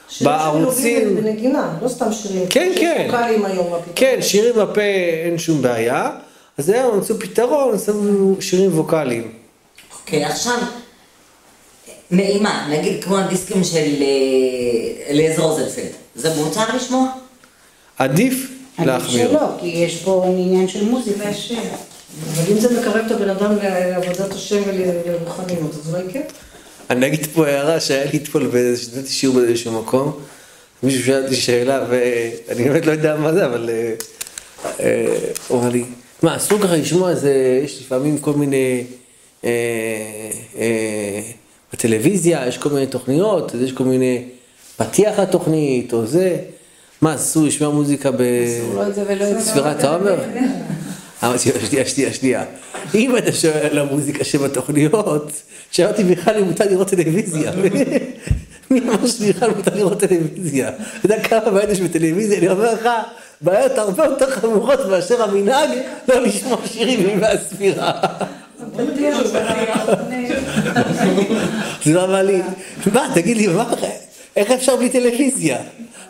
שירים 0.09 0.33
בערוצים, 0.33 1.15
בנגינה, 1.15 1.73
לא 1.81 1.87
סתם 1.87 2.13
שירים. 2.13 2.47
כן, 2.49 2.71
כן. 2.79 3.03
ווקאלים 3.05 3.45
היום, 3.45 3.71
מה 3.71 3.79
פתאום. 3.79 3.95
כן, 3.95 4.17
שירים 4.21 4.55
בפה 4.55 4.81
אין 5.25 5.37
שום 5.37 5.61
בעיה, 5.61 6.09
אז 6.57 6.69
היום 6.69 6.99
מצאו 6.99 7.19
פתרון, 7.19 7.77
שמו 7.79 8.41
שירים 8.41 8.77
ווקאליים. 8.79 9.31
אוקיי, 9.99 10.25
עכשיו, 10.25 10.57
נעימה, 12.11 12.67
נגיד 12.71 13.03
כמו 13.03 13.17
הדיסקים 13.17 13.63
של 13.63 13.77
אה, 13.77 15.09
אליעזר 15.09 15.41
רוזנפלד, 15.41 15.91
זה 16.15 16.35
מותר 16.35 16.75
לשמוע? 16.75 17.07
עדיף 17.97 18.55
עדיף 18.77 18.87
להחמיר. 18.87 19.29
שלא, 19.29 19.47
כי 19.59 19.67
יש 19.67 19.95
פה 20.03 20.25
עניין 20.27 20.67
של 20.67 20.89
מוזיקה. 20.89 21.23
אבל 22.33 22.51
אם 22.51 22.59
זה 22.59 22.79
מקרב 22.79 23.05
את 23.05 23.11
הבן 23.11 23.29
אדם 23.29 23.55
לעבודת 23.63 24.33
השם 24.33 24.61
ולרוחניות, 24.67 25.71
אז 25.73 25.95
אולי 25.95 26.13
כן. 26.13 26.21
אני 26.89 27.07
אגיד 27.07 27.27
פה 27.33 27.47
הערה 27.47 27.79
שהיה 27.79 28.11
לי 28.11 28.17
אתמול 28.17 28.47
באיזשהו 28.47 29.07
שיעור 29.07 29.39
באיזשהו 29.39 29.81
מקום, 29.81 30.19
מישהו 30.83 31.05
שאל 31.05 31.23
אותי 31.23 31.35
שאלה 31.35 31.85
ואני 31.89 32.63
באמת 32.63 32.85
לא 32.85 32.91
יודע 32.91 33.15
מה 33.15 33.33
זה, 33.33 33.45
אבל 33.45 33.69
אה, 33.69 33.93
אה, 34.79 35.17
הוא 35.47 35.59
אמר 35.59 35.69
לי, 35.69 35.83
מה, 36.21 36.35
אסור 36.35 36.59
ככה 36.59 36.75
לשמוע 36.75 37.11
איזה, 37.11 37.61
יש 37.63 37.81
לפעמים 37.81 38.17
כל 38.17 38.33
מיני, 38.33 38.83
אה, 39.43 39.49
בטלוויזיה 41.73 42.47
יש 42.47 42.57
כל 42.57 42.69
מיני 42.69 42.87
תוכניות, 42.87 43.51
יש 43.63 43.71
כל 43.71 43.83
מיני 43.83 44.23
פתיח 44.77 45.19
לתוכנית 45.19 45.93
או 45.93 46.05
זה, 46.05 46.37
מה, 47.01 47.15
אסור 47.15 47.43
לשמוע 47.45 47.69
מוזיקה. 47.69 48.11
בספירת 49.37 49.83
העומר? 49.83 50.19
שנייה, 51.69 51.85
שנייה, 51.85 52.13
שנייה. 52.13 52.43
אם 52.95 53.17
אתה 53.17 53.31
שואל 53.31 53.67
על 53.71 53.77
המוזיקה 53.77 54.23
שבתוכניות, 54.23 55.31
שאלתי 55.71 56.03
בכלל 56.03 56.37
אם 56.37 56.43
מותר 56.43 56.65
לראות 56.69 56.89
טלוויזיה. 56.89 57.51
מי 58.71 58.79
אמר 58.79 59.07
שבכלל 59.07 59.49
מותר 59.49 59.75
לראות 59.75 59.99
טלוויזיה? 59.99 60.69
אתה 60.69 61.05
יודע 61.05 61.19
כמה 61.23 61.51
בעיות 61.51 61.69
יש 61.69 61.81
בטלוויזיה? 61.81 62.37
אני 62.37 62.49
אומר 62.49 62.73
לך, 62.73 62.89
בעיות 63.41 63.77
הרבה 63.77 64.05
יותר 64.05 64.31
חמורות 64.31 64.79
מאשר 64.89 65.23
המנהג 65.23 65.69
לא 66.07 66.21
לשמוע 66.21 66.57
שירים 66.65 67.07
מימי 67.07 67.27
הספירה. 67.27 67.91
אז 71.85 71.91
הוא 71.93 72.03
אמר 72.03 72.23
לי, 72.23 72.41
מה, 72.93 73.07
תגיד 73.13 73.37
לי, 73.37 73.47
מה, 73.47 73.73
איך 74.35 74.51
אפשר 74.51 74.75
בלי 74.75 74.89
טלוויזיה? 74.89 75.57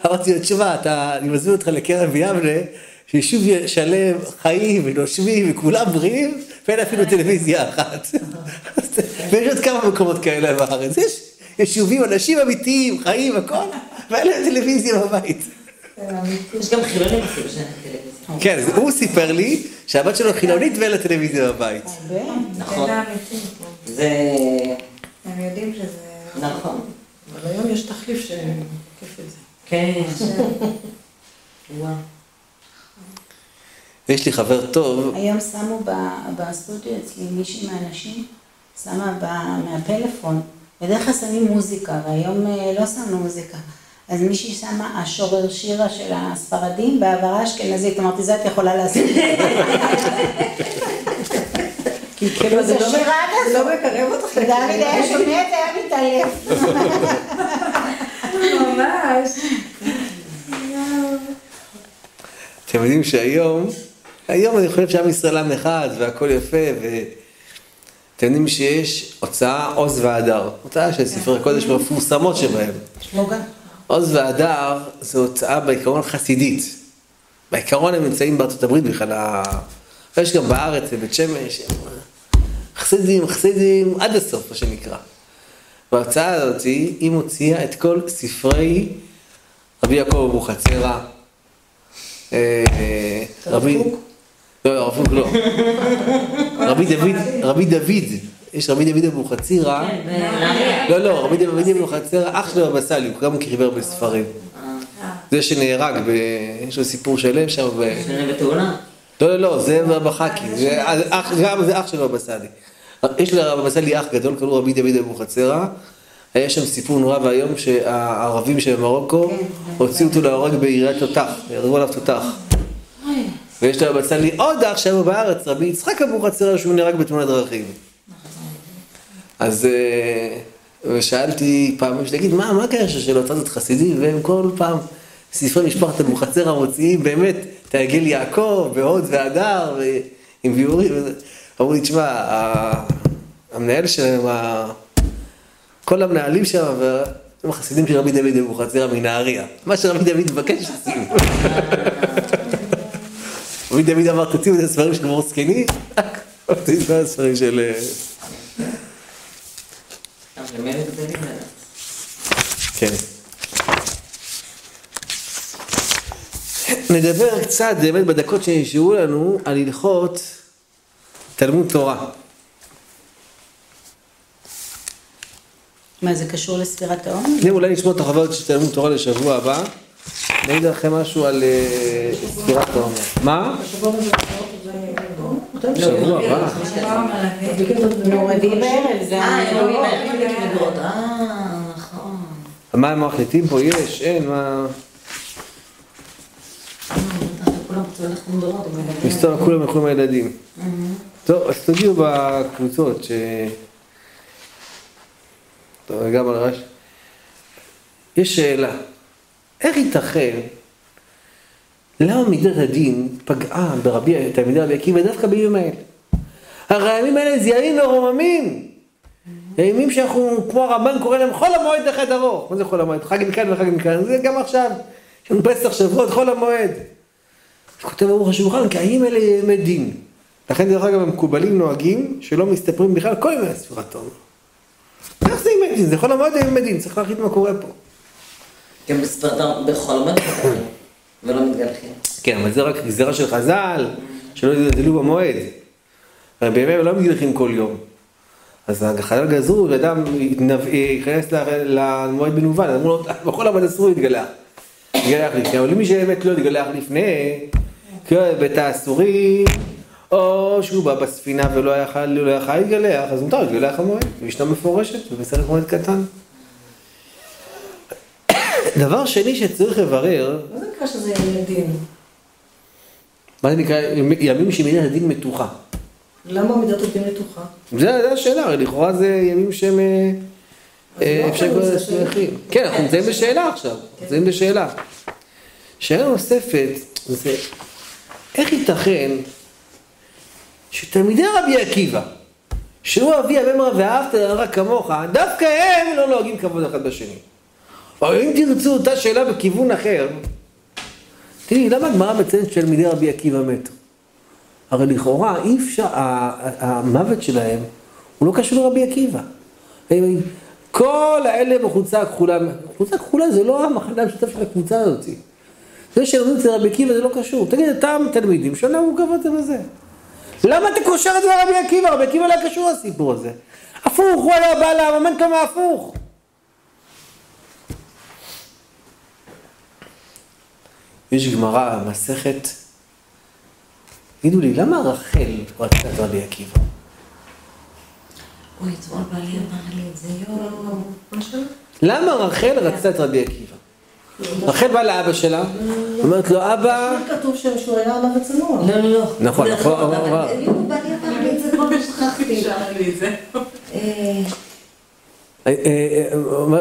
אמרתי 0.05 0.33
לו, 0.33 0.39
תשמע, 0.39 0.75
אני 1.17 1.29
מזמין 1.29 1.55
אותך 1.55 1.67
לקרן 1.67 2.09
ביבנה, 2.09 2.59
שיישוב 3.21 3.67
שלם, 3.67 4.17
חיים 4.41 4.82
ונושמים 4.86 5.51
וכולם 5.51 5.86
בריאים, 5.93 6.41
ואין 6.67 6.80
אפילו 6.80 7.06
טלוויזיה 7.06 7.69
אחת. 7.69 8.08
ויש 9.32 9.47
עוד 9.47 9.60
כמה 9.60 9.89
מקומות 9.89 10.23
כאלה 10.23 10.54
בארץ. 10.54 10.97
יש 10.97 11.21
יישובים, 11.60 12.04
אנשים 12.04 12.39
אמיתיים, 12.39 13.04
חיים, 13.04 13.36
הכל, 13.36 13.65
ואין 14.10 14.28
להם 14.28 14.43
טלוויזיה 14.49 14.99
בבית. 14.99 15.38
יש 16.60 16.69
גם 16.69 16.84
חילונים 16.84 17.23
אפילו 17.23 17.49
שאין 17.49 17.65
טלוויזיה. 17.84 18.39
כן, 18.39 18.63
הוא 18.75 18.91
סיפר 18.91 19.32
לי 19.32 19.63
שהבת 19.88 20.15
שלו 20.15 20.34
חילונית 20.34 20.73
ואין 20.78 20.91
לה 20.91 20.97
טלוויזיה 20.97 21.51
בבית. 21.51 21.84
נכון. 22.58 22.89
זה... 23.86 24.10
הם 25.25 25.45
יודעים 25.45 25.73
שזה... 25.73 26.45
נכון. 26.47 26.82
אבל 27.34 27.51
היום 27.51 27.71
יש 27.71 27.82
תחליף 27.82 28.19
שכיף 28.21 29.19
את 29.19 29.30
זה. 29.30 29.38
כן. 29.65 30.01
וואו. 31.78 31.95
יש 34.09 34.25
לי 34.25 34.31
חבר 34.31 34.65
טוב, 34.65 35.15
היום 35.15 35.37
שמו 35.39 35.79
ב- 35.85 35.91
בסטודיו 36.41 36.91
אצלי 37.05 37.23
מישהי 37.31 37.67
מהאנשים, 37.67 38.25
שמה 38.83 39.13
ב- 39.21 39.25
מהפלאפון, 39.69 40.41
בדרך 40.81 41.05
כלל 41.05 41.13
שמים 41.13 41.45
מוזיקה, 41.45 41.99
והיום 42.07 42.47
אה, 42.47 42.73
לא 42.79 42.85
שמנו 42.87 43.17
מוזיקה. 43.17 43.57
אז 44.09 44.21
מישהי 44.21 44.53
שמה 44.53 45.01
השורר 45.01 45.49
שירה 45.49 45.89
של 45.89 46.11
הספרדים 46.15 46.99
בהעברה 46.99 47.43
אשכנזית, 47.43 47.99
אמרתי, 47.99 48.23
זה 48.23 48.35
את 48.35 48.45
יכולה 48.45 48.75
לעשות. 48.75 49.03
כי 52.17 52.29
כאילו 52.29 52.63
זה 52.63 52.79
לא- 52.79 52.87
לא. 53.53 53.73
מקרב 53.73 54.11
אותך. 54.11 54.37
דוד 54.37 54.49
היה 54.69 55.07
שומע, 55.07 55.25
זה 55.25 55.55
היה 55.55 55.85
מתעלף. 55.85 56.49
ממש. 58.61 59.29
אתם 62.65 62.83
יודעים 62.83 63.03
שהיום, 63.03 63.67
היום 64.27 64.57
אני 64.57 64.69
חושב 64.69 64.89
שעם 64.89 65.09
ישראל 65.09 65.38
עם 65.38 65.51
אחד 65.51 65.89
והכל 65.99 66.29
יפה, 66.31 66.57
ואתם 66.81 66.95
יודעים 68.25 68.47
שיש 68.47 69.13
הוצאה 69.19 69.65
עוז 69.73 69.99
והדר, 69.99 70.49
הוצאה 70.63 70.93
של 70.93 71.05
ספרי 71.05 71.39
קודש 71.43 71.65
מפורסמות 71.65 72.38
שבהם. 72.38 72.71
עוז 73.88 74.15
והדר 74.15 74.77
זו 75.01 75.19
הוצאה 75.19 75.59
בעיקרון 75.59 76.01
חסידית. 76.01 76.75
בעיקרון 77.51 77.93
הם 77.93 78.03
נמצאים 78.03 78.38
בארצות 78.38 78.63
הברית 78.63 78.83
בכלל, 78.83 79.11
ה- 79.11 79.43
יש 80.17 80.33
גם 80.35 80.47
בארץ, 80.49 80.83
בבית 80.93 81.13
שמש, 81.13 81.61
הם 81.69 81.75
חסידים, 82.77 83.27
חסידים 83.27 83.95
עד 83.99 84.15
הסוף, 84.15 84.43
מה 84.51 84.55
שנקרא. 84.57 84.97
וההוצאה 85.91 86.33
הזאת, 86.33 86.61
היא 86.61 87.11
מוציאה 87.11 87.63
את 87.63 87.75
כל 87.75 87.99
ספרי 88.07 88.88
רבי 89.83 89.95
יעקב 89.95 90.27
אבוחצירא, 90.29 90.99
אה, 92.33 92.63
רבי... 93.47 93.77
לא, 94.65 94.71
הרב 94.71 94.95
קוק 94.95 95.08
לא. 95.13 95.28
רבי 96.60 96.86
דוד, 96.86 97.15
רבי 97.43 97.65
דוד, 97.65 98.04
יש 98.54 98.69
רבי 98.69 98.91
דוד 98.93 99.06
אבוחצירא, 99.06 99.84
כן. 99.88 100.86
לא, 100.89 100.97
לא, 100.97 101.25
רבי 101.25 101.38
דוד 101.38 101.67
אבוחצירא, 101.67 102.30
אח 102.34 102.54
שלו 102.54 102.65
הבבא 102.65 102.82
סאלי, 102.82 103.08
הוא 103.08 103.19
גם 103.21 103.36
חיבר 103.49 103.69
בספרים. 103.69 104.23
זה 105.32 105.41
שנהרג, 105.41 105.93
יש 106.67 106.78
לו 106.78 106.84
סיפור 106.86 107.17
שלם 107.17 107.49
שם, 107.49 107.67
שני 108.06 108.28
בתאונה. 108.34 108.75
לא, 109.21 109.28
לא, 109.28 109.38
לא, 109.38 109.60
זה 109.60 109.84
זה 110.56 110.84
אח- 111.10 111.32
גם 111.43 111.65
זה 111.65 111.80
אח 111.80 111.88
שלו 111.88 112.06
הבבא 112.06 112.17
סאלי. 112.17 112.47
יש 113.17 113.34
לרבא 113.34 113.69
סאלי 113.69 113.99
אח 113.99 114.06
גדול, 114.13 114.36
קראו 114.39 114.54
רבי 114.54 114.73
דוד 114.73 114.95
אבוחצירא. 114.99 115.65
היה 116.34 116.49
שם 116.49 116.65
סיפור 116.65 116.99
נורא 116.99 117.17
ואיום 117.23 117.58
שהערבים 117.58 118.60
של 118.60 118.80
מרוקו 118.80 119.32
הוציאו 119.78 120.10
אותו 120.10 120.21
להורג 120.21 120.54
בעיריית 120.56 120.97
תותח, 120.99 121.30
ירדו 121.51 121.75
עליו 121.75 121.89
תותח. 121.93 122.21
ויש 123.61 123.81
לבבא 123.81 124.01
סאלי 124.01 124.31
עוד 124.37 124.63
אח 124.63 124.77
שהיה 124.77 125.03
בארץ, 125.03 125.47
רבי 125.47 125.65
יצחק 125.65 126.01
אבוחצירא, 126.01 126.57
שהוא 126.57 126.73
נהרג 126.73 126.95
בתאונת 126.95 127.27
דרכים. 127.27 127.65
אז 129.39 129.65
אה, 129.65 130.37
ושאלתי 130.85 131.75
פעם, 131.79 131.97
תגיד, 132.11 132.33
מה, 132.33 132.53
מה 132.53 132.63
הקשר 132.63 132.99
של 132.99 133.17
ההוצאה 133.17 133.35
הזאת 133.35 133.47
חסידים, 133.47 134.01
והם 134.01 134.21
כל 134.21 134.49
פעם, 134.57 134.77
ספרי 135.33 135.65
משפחת 135.65 136.01
אבוחצירא 136.01 136.53
מוציאים 136.53 137.03
באמת 137.03 137.35
את 137.69 137.75
העגל 137.75 138.07
יעקב, 138.07 138.71
בהוד 138.75 139.05
והדר, 139.09 139.79
עם 140.43 140.55
ביאורים. 140.55 140.91
אמרו 141.61 141.73
לי, 141.73 141.81
תשמע, 141.81 142.07
המנהל 143.53 143.87
שלהם, 143.87 144.21
כל 145.85 146.01
המנהלים 146.01 146.45
שם, 146.45 146.73
הם 147.43 147.49
החסידים 147.49 147.87
של 147.87 147.97
רבי 147.97 148.11
דוד 148.11 148.37
אבוחצירא 148.39 148.93
מנהריה. 148.93 149.45
מה 149.65 149.77
שרבי 149.77 150.13
דוד 150.13 150.31
מבקש. 150.31 150.65
רבי 153.76 153.84
דוד 153.84 154.08
אמר, 154.08 154.32
תוציאו 154.32 154.56
את 154.56 154.63
הספרים 154.63 154.94
של 154.94 155.04
גמור 155.04 155.21
זקני, 155.21 155.65
תוציאו 156.46 156.82
את 156.82 156.90
הספרים 156.90 157.36
של... 157.36 157.60
אה. 157.60 157.82
כן. 162.78 162.92
נדבר 166.90 167.44
קצת, 167.44 167.76
באמת 167.82 168.06
בדקות 168.06 168.44
שנשארו 168.44 168.94
לנו, 168.94 169.38
על 169.46 169.58
הלכות 169.58 170.19
תלמוד 171.36 171.67
תורה. 171.71 172.10
מה, 176.02 176.13
זה 176.13 176.26
קשור 176.26 176.58
לספירת 176.58 177.08
העומר? 177.08 177.28
אולי 177.50 177.69
נשמע 177.69 177.92
את 177.92 178.00
החוויות 178.00 178.34
של 178.34 178.46
תלמוד 178.46 178.69
תורה 178.73 178.90
לשבוע 178.90 179.36
הבא. 179.36 179.63
אני 180.43 180.53
אגיד 180.53 180.63
לכם 180.63 180.93
משהו 180.93 181.25
על 181.25 181.43
אה, 181.43 182.12
ספירת 182.35 182.69
העומר. 182.75 182.95
מה? 183.23 183.56
שבוע 185.75 186.19
הבא. 186.19 186.47
אה? 190.81 190.81
אה, 190.81 191.62
נכון. 191.77 192.17
מה 192.73 192.89
הם 192.89 193.03
מחליטים 193.08 193.47
פה? 193.47 193.62
יש? 193.62 194.01
אין? 194.01 194.27
מה? 194.27 194.65
אה. 196.91 197.01
מסתובב 199.06 199.45
כולם 199.45 199.62
ילכו 199.62 199.79
עם 199.79 199.85
הילדים. 199.85 200.31
טוב, 201.25 201.43
אז 201.49 201.56
תודיעו 201.65 201.93
בקבוצות 201.97 203.03
ש... 203.03 203.12
טוב, 205.85 206.03
גם 206.13 206.27
על 206.27 206.35
רש... 206.35 206.58
יש 208.17 208.35
שאלה, 208.35 208.71
איך 209.65 209.77
ייתכן, 209.77 210.39
למה 211.99 212.29
מידת 212.29 212.57
הדין 212.57 213.09
פגעה 213.25 213.75
ברבי, 213.83 214.31
תלמידי 214.31 214.59
רבי 214.59 214.73
עקיבא 214.73 215.01
דווקא 215.01 215.27
בימים 215.27 215.55
האלה? 215.55 215.71
הרי 216.69 216.91
הימים 216.91 217.17
האלה 217.17 217.43
זה 217.43 217.49
ימים 217.49 217.77
מרוממים. 217.77 218.67
הימים 219.57 219.91
שאנחנו, 219.91 220.45
כמו 220.51 220.63
הרמב"ן 220.63 220.99
קורא 221.03 221.17
להם 221.17 221.33
חול 221.33 221.47
המועד 221.59 221.87
אחד 221.87 222.11
ארוך. 222.11 222.51
מה 222.51 222.57
זה 222.57 222.65
חול 222.65 222.81
המועד? 222.81 223.03
חג 223.03 223.19
מכאן 223.27 223.53
וחג 223.53 223.65
מכאן, 223.75 224.03
זה 224.03 224.17
גם 224.23 224.37
עכשיו. 224.37 224.71
יש 225.25 225.31
לנו 225.31 225.43
פסח 225.43 225.73
שבועות, 225.73 226.09
חול 226.09 226.29
המועד. 226.29 226.71
כותב 227.81 228.05
ברוך 228.05 228.29
השולחן, 228.29 228.69
כי 228.69 228.77
הימים 228.77 229.03
האלה 229.03 229.19
ימי 229.19 229.57
דין. 229.57 229.91
לכן 230.49 230.69
דרך 230.69 230.83
אגב 230.83 231.01
המקובלים 231.01 231.57
נוהגים 231.57 232.17
שלא 232.21 232.45
מסתפרים 232.45 232.93
בכלל 232.93 233.15
כל 233.15 233.33
ימי 233.33 233.55
ספירת 233.55 233.91
תום. 233.91 234.09
איך 235.25 235.43
זה 235.43 235.49
ימי 235.51 235.75
דין? 235.75 235.85
זה 235.85 235.97
חול 235.97 236.11
המועד 236.11 236.33
ימי 236.47 236.61
דין, 236.61 236.79
צריך 236.79 236.97
להחליט 236.97 237.19
מה 237.19 237.29
קורה 237.29 237.51
פה. 237.61 237.67
גם 238.90 239.02
בספרדם 239.02 239.65
בכל 239.65 239.94
המועד 239.94 240.19
ולא 241.23 241.46
מתגלחים. 241.50 241.90
כן, 242.23 242.38
אבל 242.38 242.52
זה 242.52 242.62
רק 242.62 242.75
גזירה 242.86 243.13
של 243.13 243.27
חז"ל, 243.27 243.86
שלא 244.36 244.54
יזלזלו 244.54 245.00
במועד. 245.00 245.36
הרי 246.42 246.52
בימים 246.52 246.86
לא 246.86 246.96
מתגלחים 246.96 247.33
כל 247.33 247.50
יום. 247.54 247.77
אז 248.67 248.86
חז"ל 249.00 249.27
גזרו, 249.27 249.67
ואדם 249.69 250.04
ייכנס 250.71 251.25
למועד 251.65 252.36
בנובן, 252.36 252.69
אמרו 252.69 252.88
לו, 252.88 253.04
בכל 253.25 253.48
המועד 253.48 253.63
אסור 253.63 253.90
להתגלח. 253.90 254.25
להתגלח 254.96 255.31
לפני, 255.36 255.60
אבל 255.60 255.69
למי 255.69 255.86
שבאמת 255.86 256.25
לא 256.25 256.31
התגלח 256.31 256.67
לפני, 256.77 257.40
בית 258.12 258.58
האסורים, 258.58 259.46
או 260.12 260.60
שהוא 260.62 260.83
בא 260.83 260.96
בספינה 260.96 261.44
ולא 261.56 261.71
יכל 261.81 262.06
לא 262.06 262.56
להתגלח, 262.56 263.12
אז 263.12 263.21
מותר 263.21 263.42
להתגלח 263.42 263.79
המועד, 263.79 264.06
משנה 264.21 264.46
מפורשת, 264.46 265.12
ובסרט 265.12 265.48
מועד 265.48 265.63
קטן. 265.63 266.02
דבר 268.78 269.06
שני 269.06 269.36
שצריך 269.36 269.78
לברר, 269.78 270.42
מה 270.54 270.60
זה 270.60 270.65
נקרא 270.76 270.88
שזה 270.88 271.12
ימי 271.12 271.42
דין? 271.42 271.78
מה 273.44 273.50
זה 273.50 273.56
נקרא, 273.56 273.82
ימים 274.19 274.52
שמידת 274.52 274.86
הדין 274.86 275.08
מתוחה. 275.08 275.48
למה 276.26 276.56
מידת 276.56 276.82
הדין 276.82 277.04
מתוחה? 277.08 277.42
זה 277.71 278.12
השאלה, 278.12 278.44
הרי 278.44 278.58
לכאורה 278.58 278.94
זה 278.94 279.08
ימים 279.08 279.52
שהם... 279.52 279.80
אה, 279.80 280.12
אה, 281.02 281.21
לא 281.23 281.30
אפשר 281.30 281.46
אבל 281.46 281.56
לקרוא 281.56 281.65
זה 281.65 281.76
לזה. 281.76 281.86
שמחים. 281.86 282.38
כן, 282.52 282.63
אנחנו 282.65 282.84
נמצאים 282.84 283.04
בשאלה 283.06 283.50
עכשיו, 283.50 283.76
נמצאים 284.02 284.26
בשאלה. 284.26 284.67
שאלה 285.80 286.08
נוספת, 286.08 286.69
זה 287.06 287.36
איך 288.36 288.54
ייתכן 288.54 289.12
שתלמידי 290.71 291.23
רבי 291.36 291.62
עקיבא, 291.62 292.02
שהוא 292.84 293.13
אבי 293.19 293.40
הבמרה 293.40 293.71
ואהבת 293.76 294.13
לרע 294.13 294.48
כמוך, 294.48 294.92
דווקא 295.12 295.46
הם 295.46 295.98
לא 295.98 296.08
נוהגים 296.08 296.38
כבוד 296.38 296.63
אחד 296.63 296.84
בשני. 296.84 297.15
או 298.02 298.13
אם 298.13 298.31
תרצו 298.35 298.73
אותה 298.73 298.96
שאלה 298.96 299.25
בכיוון 299.25 299.71
אחר, 299.71 300.08
תראי, 301.48 301.69
למה 301.69 301.87
הגמרא 301.87 302.13
מציינת 302.13 302.52
שתלמידי 302.52 302.85
רבי 302.85 303.10
עקיבא 303.10 303.43
מתו? 303.43 303.71
הרי 304.71 304.85
לכאורה 304.85 305.43
אי 305.43 305.58
אפשר, 305.58 305.85
המוות 306.60 307.23
שלהם 307.23 307.60
הוא 308.19 308.27
לא 308.27 308.33
קשור 308.35 308.63
לרבי 308.63 308.83
עקיבא. 308.83 309.19
כל 310.71 311.21
האלה 311.25 311.60
בחולצה 311.60 312.02
הכחולה, 312.02 312.39
חולצה 312.77 312.98
כחולה 312.98 313.31
זה 313.31 313.43
לא 313.43 313.65
המחנה 313.65 314.02
המשותף 314.02 314.33
של 314.33 314.41
הקבוצה 314.41 314.79
הזאת. 314.79 315.06
זה 315.96 316.06
שלומדים 316.06 316.37
אצל 316.37 316.50
רבי 316.50 316.69
עקיבא 316.69 316.93
זה 316.93 317.02
לא 317.02 317.10
קשור. 317.15 317.48
תגיד, 317.50 317.75
אותם 317.75 318.06
תלמידים 318.12 318.56
שלא 318.56 318.69
נהגו 318.69 318.96
כבוד 318.98 319.21
זה 319.23 319.29
בזה. 319.29 319.58
למה 320.43 320.69
אתה 320.69 320.79
קושר 320.85 321.12
את 321.17 321.23
זה 321.23 321.27
לרבי 321.27 321.58
עקיבא? 321.58 321.89
רבי 321.89 322.04
עקיבא 322.04 322.27
לא 322.27 322.50
קשור 322.50 322.71
לסיפור 322.71 323.13
הזה. 323.13 323.31
הפוך, 323.85 324.23
הוא 324.23 324.33
היה 324.33 324.56
בא 324.56 324.73
למומנטום 324.73 325.33
ההפוך. 325.33 325.96
יש 331.15 331.33
גמרא, 331.33 331.79
מסכת, 331.87 332.47
תגידו 334.21 334.39
לי, 334.39 334.53
למה 334.53 334.79
רחל 334.79 335.31
רצתה 335.59 335.89
את 335.89 335.99
רבי 335.99 336.23
עקיבא? 336.23 336.59
אוי, 338.61 338.71
אתמול 338.79 339.03
בעלי 339.11 339.27
אמר 339.27 339.75
לי 339.75 339.81
את 339.91 339.97
זה, 339.97 340.07
יואו. 340.27 340.77
למה 341.81 342.11
רחל 342.13 342.59
רצתה 342.59 342.89
את 342.89 342.99
רבי 342.99 343.21
עקיבא? 343.21 343.55
רחל 344.41 344.67
באה 344.67 344.83
לאבא 344.83 345.13
שלה, 345.13 345.43
אומרת 346.03 346.31
לו, 346.31 346.53
אבא... 346.53 346.97
כתוב 347.09 347.35
שם 347.35 347.57
שהוא 347.57 347.77
היה 347.77 347.95
עליו 347.95 348.09
וצנוע. 348.21 348.61
לא, 348.67 348.77
לא, 348.77 348.89
לא. 348.89 349.05
נכון, 349.19 349.47
נכון, 349.47 349.93
אה, 355.47 356.09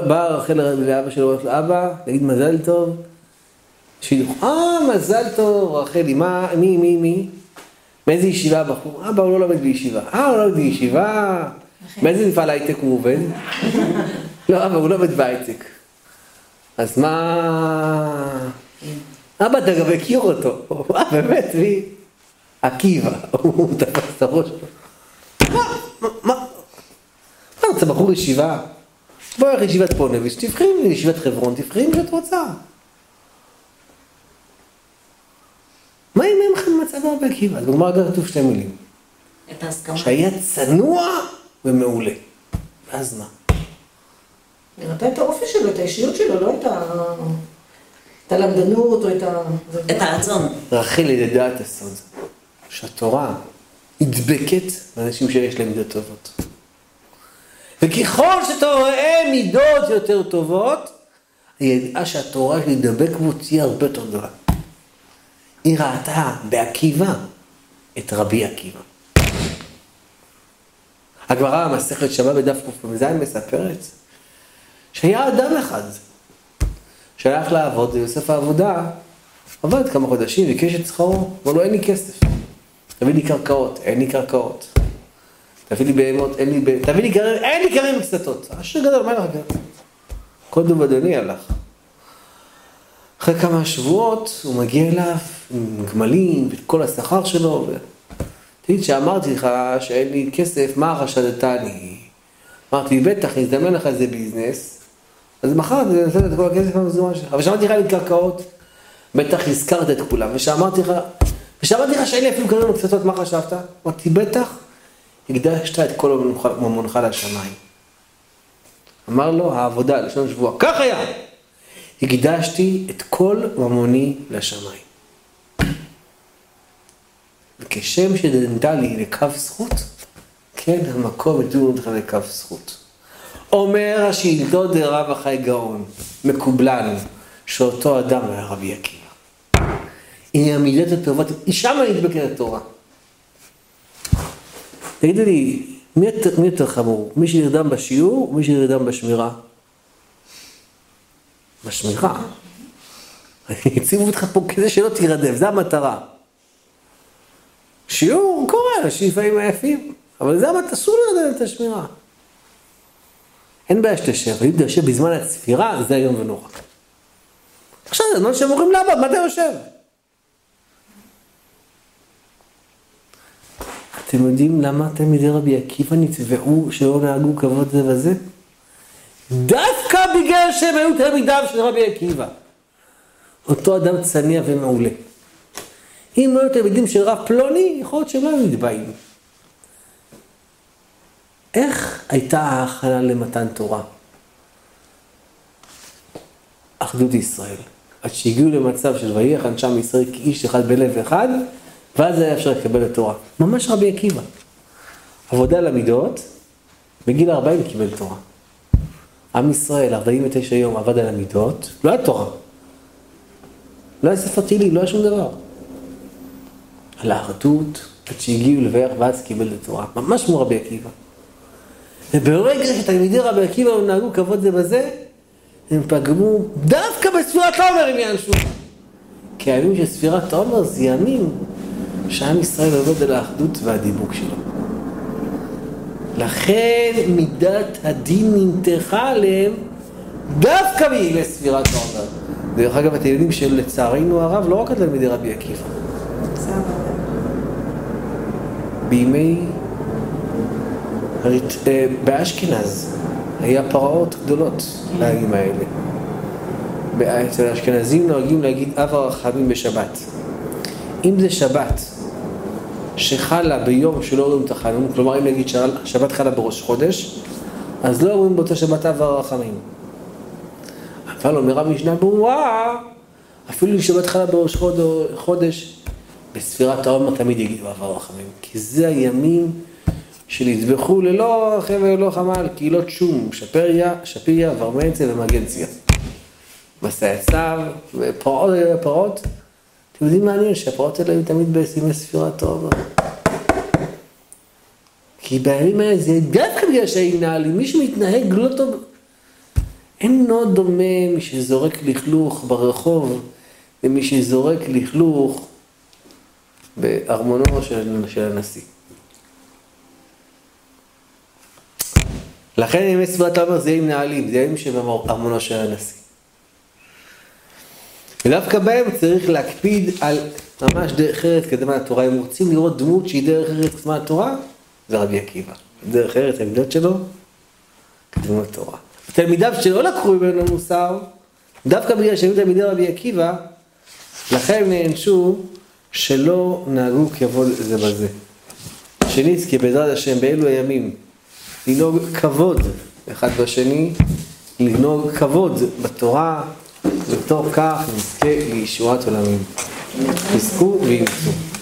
באה 0.08 0.26
רחל 0.26 0.54
לאבא 0.54 1.10
שלו, 1.10 1.30
אומרת 1.30 1.44
לו, 1.44 1.58
אבא, 1.58 1.92
תגיד 2.04 2.22
מזל 2.22 2.58
טוב. 2.64 2.96
שהיא, 4.04 4.26
אה, 4.42 4.78
מזל 4.94 5.24
טוב, 5.36 5.74
רחלי, 5.74 6.14
מה, 6.14 6.48
מי, 6.56 6.76
מי, 6.76 6.96
מי? 6.96 7.28
מאיזה 8.06 8.26
ישיבה 8.26 8.60
הבחור? 8.60 9.08
אבא, 9.08 9.22
הוא 9.22 9.32
לא 9.32 9.40
לומד 9.40 9.60
בישיבה. 9.60 10.00
אה, 10.14 10.26
הוא 10.26 10.36
לא 10.36 10.44
לומד 10.44 10.56
בישיבה? 10.56 11.48
מאיזה 12.02 12.28
מפעל 12.28 12.50
הייטק 12.50 12.76
הוא 12.80 12.94
עובד? 12.94 13.16
לא, 14.48 14.66
אבא, 14.66 14.74
הוא 14.74 14.88
לא 14.88 14.94
עובד 14.94 15.16
בהייטק. 15.16 15.64
אז 16.78 16.98
מה... 16.98 18.48
אבא, 19.40 19.58
אתה 19.58 19.74
גם 19.74 19.90
מכיר 19.90 20.20
אותו. 20.20 20.66
אה, 20.96 21.10
באמת, 21.10 21.54
מי? 21.54 21.82
עקיבא. 22.62 23.10
הוא 23.42 23.78
תפס 23.78 24.02
את 24.16 24.22
הראש 24.22 24.48
שלו. 24.48 24.58
מה? 25.52 25.78
מה? 26.00 26.08
מה? 26.22 26.34
מה, 27.62 27.78
אתה 27.78 27.86
בחור 27.86 28.12
ישיבה? 28.12 28.60
בואי 29.38 29.56
לך 29.56 29.62
ישיבת 29.62 29.92
פונביץ', 29.96 30.36
תבחרי 30.38 30.68
מישיבת 30.88 31.16
חברון, 31.16 31.54
תבחרי 31.54 31.86
אם 31.86 31.90
שאת 31.94 32.10
רוצה. 32.10 32.44
מה 36.14 36.24
אם 36.96 37.02
אין 37.02 37.02
לכם 37.02 37.08
מצב 37.08 37.24
הרבה 37.24 37.26
עקיבא? 37.26 37.58
אז 37.58 37.66
בגמרא 37.66 37.90
גם 37.90 38.12
כתוב 38.12 38.26
שתי 38.26 38.40
מילים. 38.40 38.76
את 39.50 39.62
ההסכמה. 39.62 39.96
שהיה 39.96 40.30
צנוע 40.54 41.08
ומעולה. 41.64 42.12
ואז 42.92 43.18
מה? 43.18 43.26
נראתה 44.78 45.08
את 45.08 45.18
האופי 45.18 45.44
שלו, 45.46 45.70
את 45.70 45.78
האישיות 45.78 46.16
שלו, 46.16 46.40
לא 46.40 46.54
את 46.60 46.64
ה... 46.64 46.82
את 48.26 48.32
הלמדנות 48.32 49.04
או 49.04 49.08
את 49.16 49.22
ה... 49.22 49.42
את 49.90 49.96
הרצון. 50.02 50.48
רחל 50.72 51.10
ידעה 51.10 51.54
את 51.54 51.60
הסוד, 51.60 51.92
שהתורה 52.68 53.34
נדבקת 54.00 54.72
באנשים 54.96 55.30
שיש 55.30 55.58
להם 55.58 55.68
מידות 55.68 55.88
טובות. 55.88 56.32
וככל 57.82 58.44
שאתה 58.48 58.72
רואה 58.72 59.30
מידות 59.30 59.88
יותר 59.90 60.22
טובות, 60.22 60.90
היא 61.60 61.72
ידעה 61.72 62.06
שהתורה 62.06 62.60
שתדבק 62.60 63.16
בו 63.16 63.32
תהיה 63.32 63.64
הרבה 63.64 63.86
יותר 63.86 64.06
גדולה. 64.06 64.28
היא 65.64 65.78
ראתה 65.78 66.34
בעקיבא 66.48 67.14
את 67.98 68.12
רבי 68.12 68.44
עקיבא. 68.44 68.80
הגמרא 71.28 71.68
במסכת 71.68 72.12
שבה 72.12 72.34
בדף 72.34 72.56
קפ"ז 72.56 73.02
מספרת 73.02 73.78
שהיה 74.92 75.28
אדם 75.28 75.56
אחד 75.56 75.82
שהלך 77.16 77.52
לעבוד, 77.52 77.94
ויוסף 77.94 78.30
העבודה 78.30 78.90
עבד 79.62 79.88
כמה 79.88 80.08
חודשים, 80.08 80.46
ביקש 80.46 80.74
את 80.74 80.86
שכרו, 80.86 81.30
אמר 81.44 81.52
לו 81.52 81.62
אין 81.62 81.70
לי 81.70 81.80
כסף, 81.80 82.20
תביא 82.98 83.14
לי 83.14 83.22
קרקעות, 83.22 83.80
אין 83.82 83.98
לי 83.98 84.06
קרקעות, 84.06 84.78
תביא 85.68 85.86
לי 85.86 85.92
בהמות, 85.92 86.38
אין 86.38 86.50
לי 86.50 86.60
בהמות, 86.60 86.86
תביא 86.86 87.02
לי 87.02 87.08
גרעין, 87.08 87.44
אין 87.44 87.62
לי 87.62 87.74
גרעין 87.74 87.98
וקסתות, 87.98 88.46
עשיר 88.50 88.82
גדול, 88.82 89.02
מה 89.02 89.12
לך? 89.12 89.24
כל 90.50 90.62
דוב 90.62 90.82
אדוני 90.82 91.16
הלך. 91.16 91.38
אחרי 93.20 93.34
כמה 93.34 93.64
שבועות 93.64 94.40
הוא 94.44 94.54
מגיע 94.54 94.88
אליו 94.88 95.16
גמלים 95.92 96.48
ואת 96.50 96.58
כל 96.66 96.82
השכר 96.82 97.24
שלו. 97.24 97.66
ו... 97.68 97.76
תגיד, 98.66 98.84
שאמרתי 98.84 99.34
לך 99.34 99.48
שאין 99.80 100.08
לי 100.08 100.30
כסף, 100.32 100.76
מה 100.76 101.00
חשדתני? 101.02 101.96
אמרתי, 102.72 103.00
בטח, 103.00 103.38
נזדמן 103.38 103.72
לך 103.72 103.86
איזה 103.86 104.06
ביזנס, 104.06 104.80
אז 105.42 105.52
מחר 105.52 105.82
אתה 105.82 105.90
נותן 105.90 106.32
את 106.32 106.36
כל 106.36 106.46
הכסף 106.46 106.76
המזומן 106.76 107.14
שלך. 107.14 107.32
ושמעתי 107.38 107.64
לך 107.64 107.70
על 107.70 107.88
קרקעות, 107.88 108.42
בטח 109.14 109.48
הזכרת 109.48 109.90
את 109.90 109.98
כולם. 110.10 110.28
ושאמרתי 110.34 110.80
לך, 110.80 110.92
ושאמרתי 111.62 111.92
לך 111.92 112.06
שאין 112.06 112.24
לי 112.24 112.30
אפילו 112.30 112.48
גרעין 112.48 112.70
וקצתות, 112.70 113.04
מה 113.04 113.16
חשבת? 113.16 113.52
אמרתי, 113.86 114.10
בטח, 114.10 114.58
הקדשת 115.30 115.78
את 115.78 115.96
כל 115.96 116.32
ממונך 116.60 116.98
לשמיים. 117.08 117.52
אמר 119.08 119.30
לו, 119.30 119.54
העבודה, 119.54 120.00
לשון 120.00 120.28
שבוע, 120.28 120.52
כך 120.58 120.80
היה. 120.80 121.06
הקדשתי 122.02 122.86
את 122.90 123.02
כל 123.10 123.36
ממוני 123.56 124.16
לשמיים. 124.30 124.84
וכשם 127.60 128.16
שדנתה 128.16 128.74
לי 128.74 128.96
לקו 128.96 129.26
זכות, 129.36 129.74
כן 130.56 130.80
המקום 130.94 131.42
ידונו 131.42 131.66
אותך 131.66 131.86
לקו 131.86 132.18
זכות. 132.28 132.76
אומר 133.52 134.06
השאילתו 134.08 134.66
דרב 134.66 135.10
החי 135.10 135.38
גאון, 135.44 135.84
מקובלן, 136.24 136.96
שאותו 137.46 137.98
אדם 137.98 138.20
היה 138.30 138.44
רבי 138.44 138.72
עקיבא. 138.72 139.04
היא 140.32 140.54
המידת 140.54 140.92
הטובה, 140.92 141.24
שם 141.50 141.76
נדבקת 141.90 142.30
התורה. 142.32 142.60
תגידו 145.00 145.24
לי, 145.24 145.66
מי 145.96 146.06
יותר, 146.44 146.66
חמור? 146.66 147.12
מי 147.16 147.28
שנרדם 147.28 147.70
בשיעור 147.70 148.28
או 148.28 148.32
מי 148.32 148.44
שנרדם 148.44 148.84
בשמירה? 148.84 149.30
בשמירה. 151.64 152.22
הציבו 153.76 154.06
אותך 154.06 154.26
פה 154.32 154.44
כדי 154.48 154.70
שלא 154.70 154.88
תירדם, 154.88 155.34
זו 155.34 155.46
המטרה. 155.46 156.00
שיעור 157.94 158.46
קורה, 158.50 158.72
אנשים 158.84 159.08
לפעמים 159.08 159.38
עייפים, 159.38 159.94
אבל 160.20 160.38
זה 160.38 160.48
המטרה, 160.48 160.72
אסור 160.72 160.96
לרדם 160.96 161.36
את 161.36 161.40
השמירה. 161.40 161.86
אין 163.68 163.82
בעיה 163.82 163.96
שתשב, 163.96 164.42
אם 164.44 164.52
אתה 164.56 164.62
יושב 164.62 164.86
בזמן 164.86 165.12
הצפירה, 165.12 165.82
זה 165.88 165.94
איום 165.96 166.20
ונורא. 166.20 166.48
עכשיו 167.86 168.06
זה 168.14 168.20
זמן 168.20 168.34
שהם 168.34 168.50
אומרים 168.50 168.72
לעבוד, 168.72 168.98
מה 168.98 169.06
אתה 169.06 169.16
יושב? 169.16 169.50
אתם 174.08 174.26
יודעים 174.26 174.60
למה 174.60 174.88
תלמידי 174.96 175.28
רבי 175.28 175.56
עקיבא 175.56 175.96
נתבעו 175.96 176.68
שלא 176.70 177.00
נהגו 177.02 177.36
כבוד 177.36 177.68
זה 177.70 177.84
וזה? 177.84 178.12
דווקא 179.30 180.06
בגלל 180.14 180.48
שהם 180.52 180.76
היו 180.76 180.98
תלמידיו 180.98 181.44
של 181.52 181.60
רבי 181.60 181.86
עקיבא. 181.86 182.28
אותו 183.48 183.76
אדם 183.76 184.02
צניע 184.02 184.42
ומעולה. 184.46 184.88
אם 186.18 186.30
לא 186.34 186.40
היו 186.40 186.52
תלמידים 186.52 186.86
של 186.86 187.02
רב 187.02 187.18
פלוני, 187.26 187.78
יכול 187.80 187.98
להיות 187.98 188.08
שהם 188.08 188.24
לא 188.24 188.28
היו 188.28 188.46
נתבעים. 188.46 188.92
איך 191.54 192.04
הייתה 192.08 192.40
ההכנה 192.40 193.02
למתן 193.02 193.46
תורה? 193.54 193.82
אחדות 196.78 197.14
ישראל. 197.14 197.56
עד 198.02 198.14
שהגיעו 198.14 198.50
למצב 198.50 198.98
של 198.98 199.12
ויהי 199.12 199.36
שם 199.56 199.78
ישראל 199.78 200.04
כאיש 200.12 200.44
אחד 200.44 200.68
בלב 200.68 200.98
אחד, 200.98 201.28
ואז 201.98 202.18
היה 202.18 202.34
אפשר 202.34 202.50
לקבל 202.50 202.86
את 202.86 202.90
התורה. 202.90 203.14
ממש 203.40 203.68
רבי 203.68 203.92
עקיבא. 203.92 204.22
עבודה 205.32 205.58
על 205.58 205.66
המידות, 205.66 206.20
בגיל 207.06 207.30
40 207.30 207.62
קיבל 207.62 207.88
תורה. 207.96 208.16
עם 209.34 209.50
ישראל, 209.50 209.94
49 209.94 210.56
יום 210.56 210.76
עבד 210.76 210.98
על 210.98 211.08
המידות, 211.08 211.70
לא 211.84 211.90
היה 211.90 212.04
תורה. 212.04 212.26
לא 214.02 214.08
היה 214.08 214.18
ספר 214.18 214.40
תהילים, 214.40 214.74
לא 214.74 214.80
היה 214.80 214.86
שום 214.86 215.02
דבר. 215.02 215.30
על 217.04 217.12
האחדות, 217.12 217.86
עד 218.08 218.20
שהגיעו 218.20 218.62
לביח 218.62 218.90
ואז 218.98 219.22
קיבל 219.22 219.48
את 219.48 219.52
התורה. 219.62 219.84
ממש 219.96 220.24
כמו 220.24 220.40
רבי 220.40 220.56
עקיבא. 220.56 220.90
וברגע 222.14 222.64
שתלמידי 222.66 223.18
רבי 223.18 223.44
עקיבא 223.44 223.70
נהגו 223.86 224.12
כבוד 224.12 224.40
זה 224.40 224.50
בזה, 224.50 224.90
הם 225.70 225.82
פגמו 225.88 226.38
דווקא 226.64 227.08
בספירת 227.18 227.58
העומר 227.58 227.86
עם 227.86 227.98
יען 227.98 228.18
שובה. 228.18 228.38
כי 229.38 229.52
הימים 229.52 229.76
של 229.76 229.86
ספירת 229.86 230.32
העומר 230.32 230.62
זה 230.62 230.84
ימים 230.84 231.30
שעם 232.08 232.40
ישראל 232.40 232.70
עובד 232.74 233.02
על 233.02 233.12
האחדות 233.12 233.58
והדיבוק 233.62 234.14
שלו. 234.14 234.36
לכן 236.18 236.92
מידת 237.08 237.78
הדין 237.84 238.34
נמתחה 238.34 239.08
עליהם 239.08 239.52
דווקא 240.38 240.88
בימי 240.88 241.24
ספירת 241.24 241.68
העומר. 241.74 242.08
דרך 242.56 242.76
אגב, 242.76 242.94
אתם 242.94 243.08
יודעים 243.08 243.32
שלצערנו 243.32 244.20
הרב, 244.20 244.48
לא 244.48 244.54
רק 244.54 244.70
התלמידי 244.70 245.06
רבי 245.06 245.32
עקיבא. 245.32 245.62
בימי... 248.94 249.38
אה, 251.66 251.86
באשכנז 252.04 252.96
היה 253.40 253.62
פרעות 253.70 254.14
גדולות 254.24 254.62
בימים 254.98 255.32
האלה. 255.34 255.64
אצל 257.26 257.46
האשכנזים 257.46 258.08
נוהגים 258.08 258.42
להגיד 258.42 258.68
אב 258.78 258.94
הרחמים 258.94 259.48
בשבת. 259.48 259.98
אם 261.04 261.20
זה 261.20 261.30
שבת 261.30 261.80
שחלה 262.96 263.58
ביום 263.58 264.02
שלא 264.02 264.26
רואים 264.26 264.44
את 264.44 264.50
החלום, 264.50 264.86
כלומר 264.94 265.18
אם 265.18 265.24
נגיד 265.24 265.48
שבת 265.84 266.12
חלה 266.12 266.30
בראש 266.30 266.62
חודש, 266.62 267.20
אז 267.82 268.02
לא 268.02 268.12
אומרים 268.12 268.36
באותה 268.36 268.56
שבת 268.56 268.86
אב 268.86 269.02
הרחמים. 269.02 269.54
אבל 271.22 271.36
אומר 271.36 271.60
המשנה 271.60 271.94
ברורה, 271.94 272.76
אפילו 273.50 273.82
שבת 273.82 274.06
חלה 274.06 274.26
בראש 274.26 274.56
חודש, 275.16 275.83
בספירת 276.34 276.86
העומר 276.86 277.16
תמיד 277.16 277.40
יגידו 277.40 277.70
אב 277.70 277.82
הרחמים, 277.82 278.26
כי 278.42 278.58
זה 278.58 278.88
הימים 278.88 279.52
שנטבחו 280.28 281.00
ללא 281.00 281.58
חבל 281.60 281.82
וללא 281.82 282.10
חמל, 282.10 282.48
קהילות 282.56 282.90
שום, 282.90 283.28
שפריה, 283.32 283.94
שפיה, 284.04 284.52
ורמנציה 284.58 285.08
ומגנציה. 285.12 285.66
מסעי 286.82 287.18
צו 287.30 287.36
ופרעות, 287.94 288.54
פרעות. 288.82 289.20
אתם 289.92 290.04
יודעים 290.04 290.24
מעניין 290.24 290.54
שהפרעות 290.54 291.00
האלה 291.00 291.12
היו 291.12 291.22
תמיד 291.24 291.52
בסימי 291.52 291.94
ספירת 291.94 292.42
העומר. 292.42 292.70
כי 295.18 295.38
בימים 295.38 295.80
האלה 295.80 295.96
זה 295.96 296.20
דווקא 296.20 296.66
בגלל 296.70 296.86
שההתנהלים, 296.86 297.56
מי 297.56 297.66
שמתנהג 297.66 298.32
לא 298.32 298.48
טוב, 298.56 298.84
אינו 300.00 300.44
דומה 300.44 301.08
מי 301.14 301.20
שזורק 301.20 301.82
לכלוך 301.82 302.44
ברחוב 302.46 303.20
למי 303.84 304.02
שזורק 304.02 304.58
לכלוך 304.68 305.48
בארמונו 306.76 307.62
של, 307.62 308.04
של 308.08 308.32
הנשיא. 308.32 308.62
לכן 312.58 312.82
ימי 312.82 313.06
סביבת 313.06 313.38
העומר 313.38 313.60
זה 313.60 313.70
ימים 313.70 313.88
נעלים, 313.88 314.30
זה 314.30 314.38
ימים 314.38 314.56
שבארמונו 314.56 315.40
של 315.40 315.54
הנשיא. 315.54 315.98
ודווקא 318.24 318.58
בהם 318.58 318.84
צריך 319.00 319.28
להקפיד 319.28 319.90
על 320.00 320.18
ממש 320.62 320.92
דרך 320.92 321.24
ארץ 321.24 321.44
קדמת 321.44 321.82
התורה. 321.82 322.06
אם 322.06 322.18
רוצים 322.18 322.52
לראות 322.52 322.78
דמות 322.78 323.08
שהיא 323.08 323.26
דרך 323.26 323.50
ארץ 323.50 323.74
קדמת 323.82 324.02
התורה, 324.02 324.36
זה 324.88 324.98
רבי 324.98 325.18
עקיבא. 325.18 325.52
דרך 325.90 326.16
ארץ 326.16 326.40
העמדות 326.40 326.72
שלו, 326.72 326.94
קדמת 328.10 328.48
התורה. 328.48 328.78
תלמידיו 329.12 329.52
שלא 329.60 329.82
לקחו 329.82 330.12
ממנו 330.12 330.44
מוסר, 330.50 330.98
דווקא 331.66 331.94
בגלל 331.94 332.16
שהיו 332.16 332.34
תלמידי 332.34 332.62
רבי 332.62 332.88
עקיבא, 332.88 333.32
לכן 334.32 334.68
נענשו 334.68 335.36
שלא 335.94 336.64
נהגו 336.66 337.10
כבוד 337.18 337.48
זה 337.58 337.76
בזה. 337.76 338.06
שנית, 339.08 339.44
כי 339.48 339.58
בעזרת 339.58 339.92
השם 339.92 340.20
באלו 340.20 340.46
הימים 340.46 340.90
לנהוג 341.66 341.98
כבוד 342.14 342.60
אחד 343.12 343.28
בשני, 343.40 343.92
לנהוג 344.60 345.10
כבוד 345.10 345.62
בתורה, 345.82 346.42
בתור 347.12 347.52
כך 347.52 347.80
נזכה 347.96 348.28
לישועת 348.52 349.04
עולמים. 349.04 349.42
תזכו 350.36 350.78
וימצאו. 350.82 351.53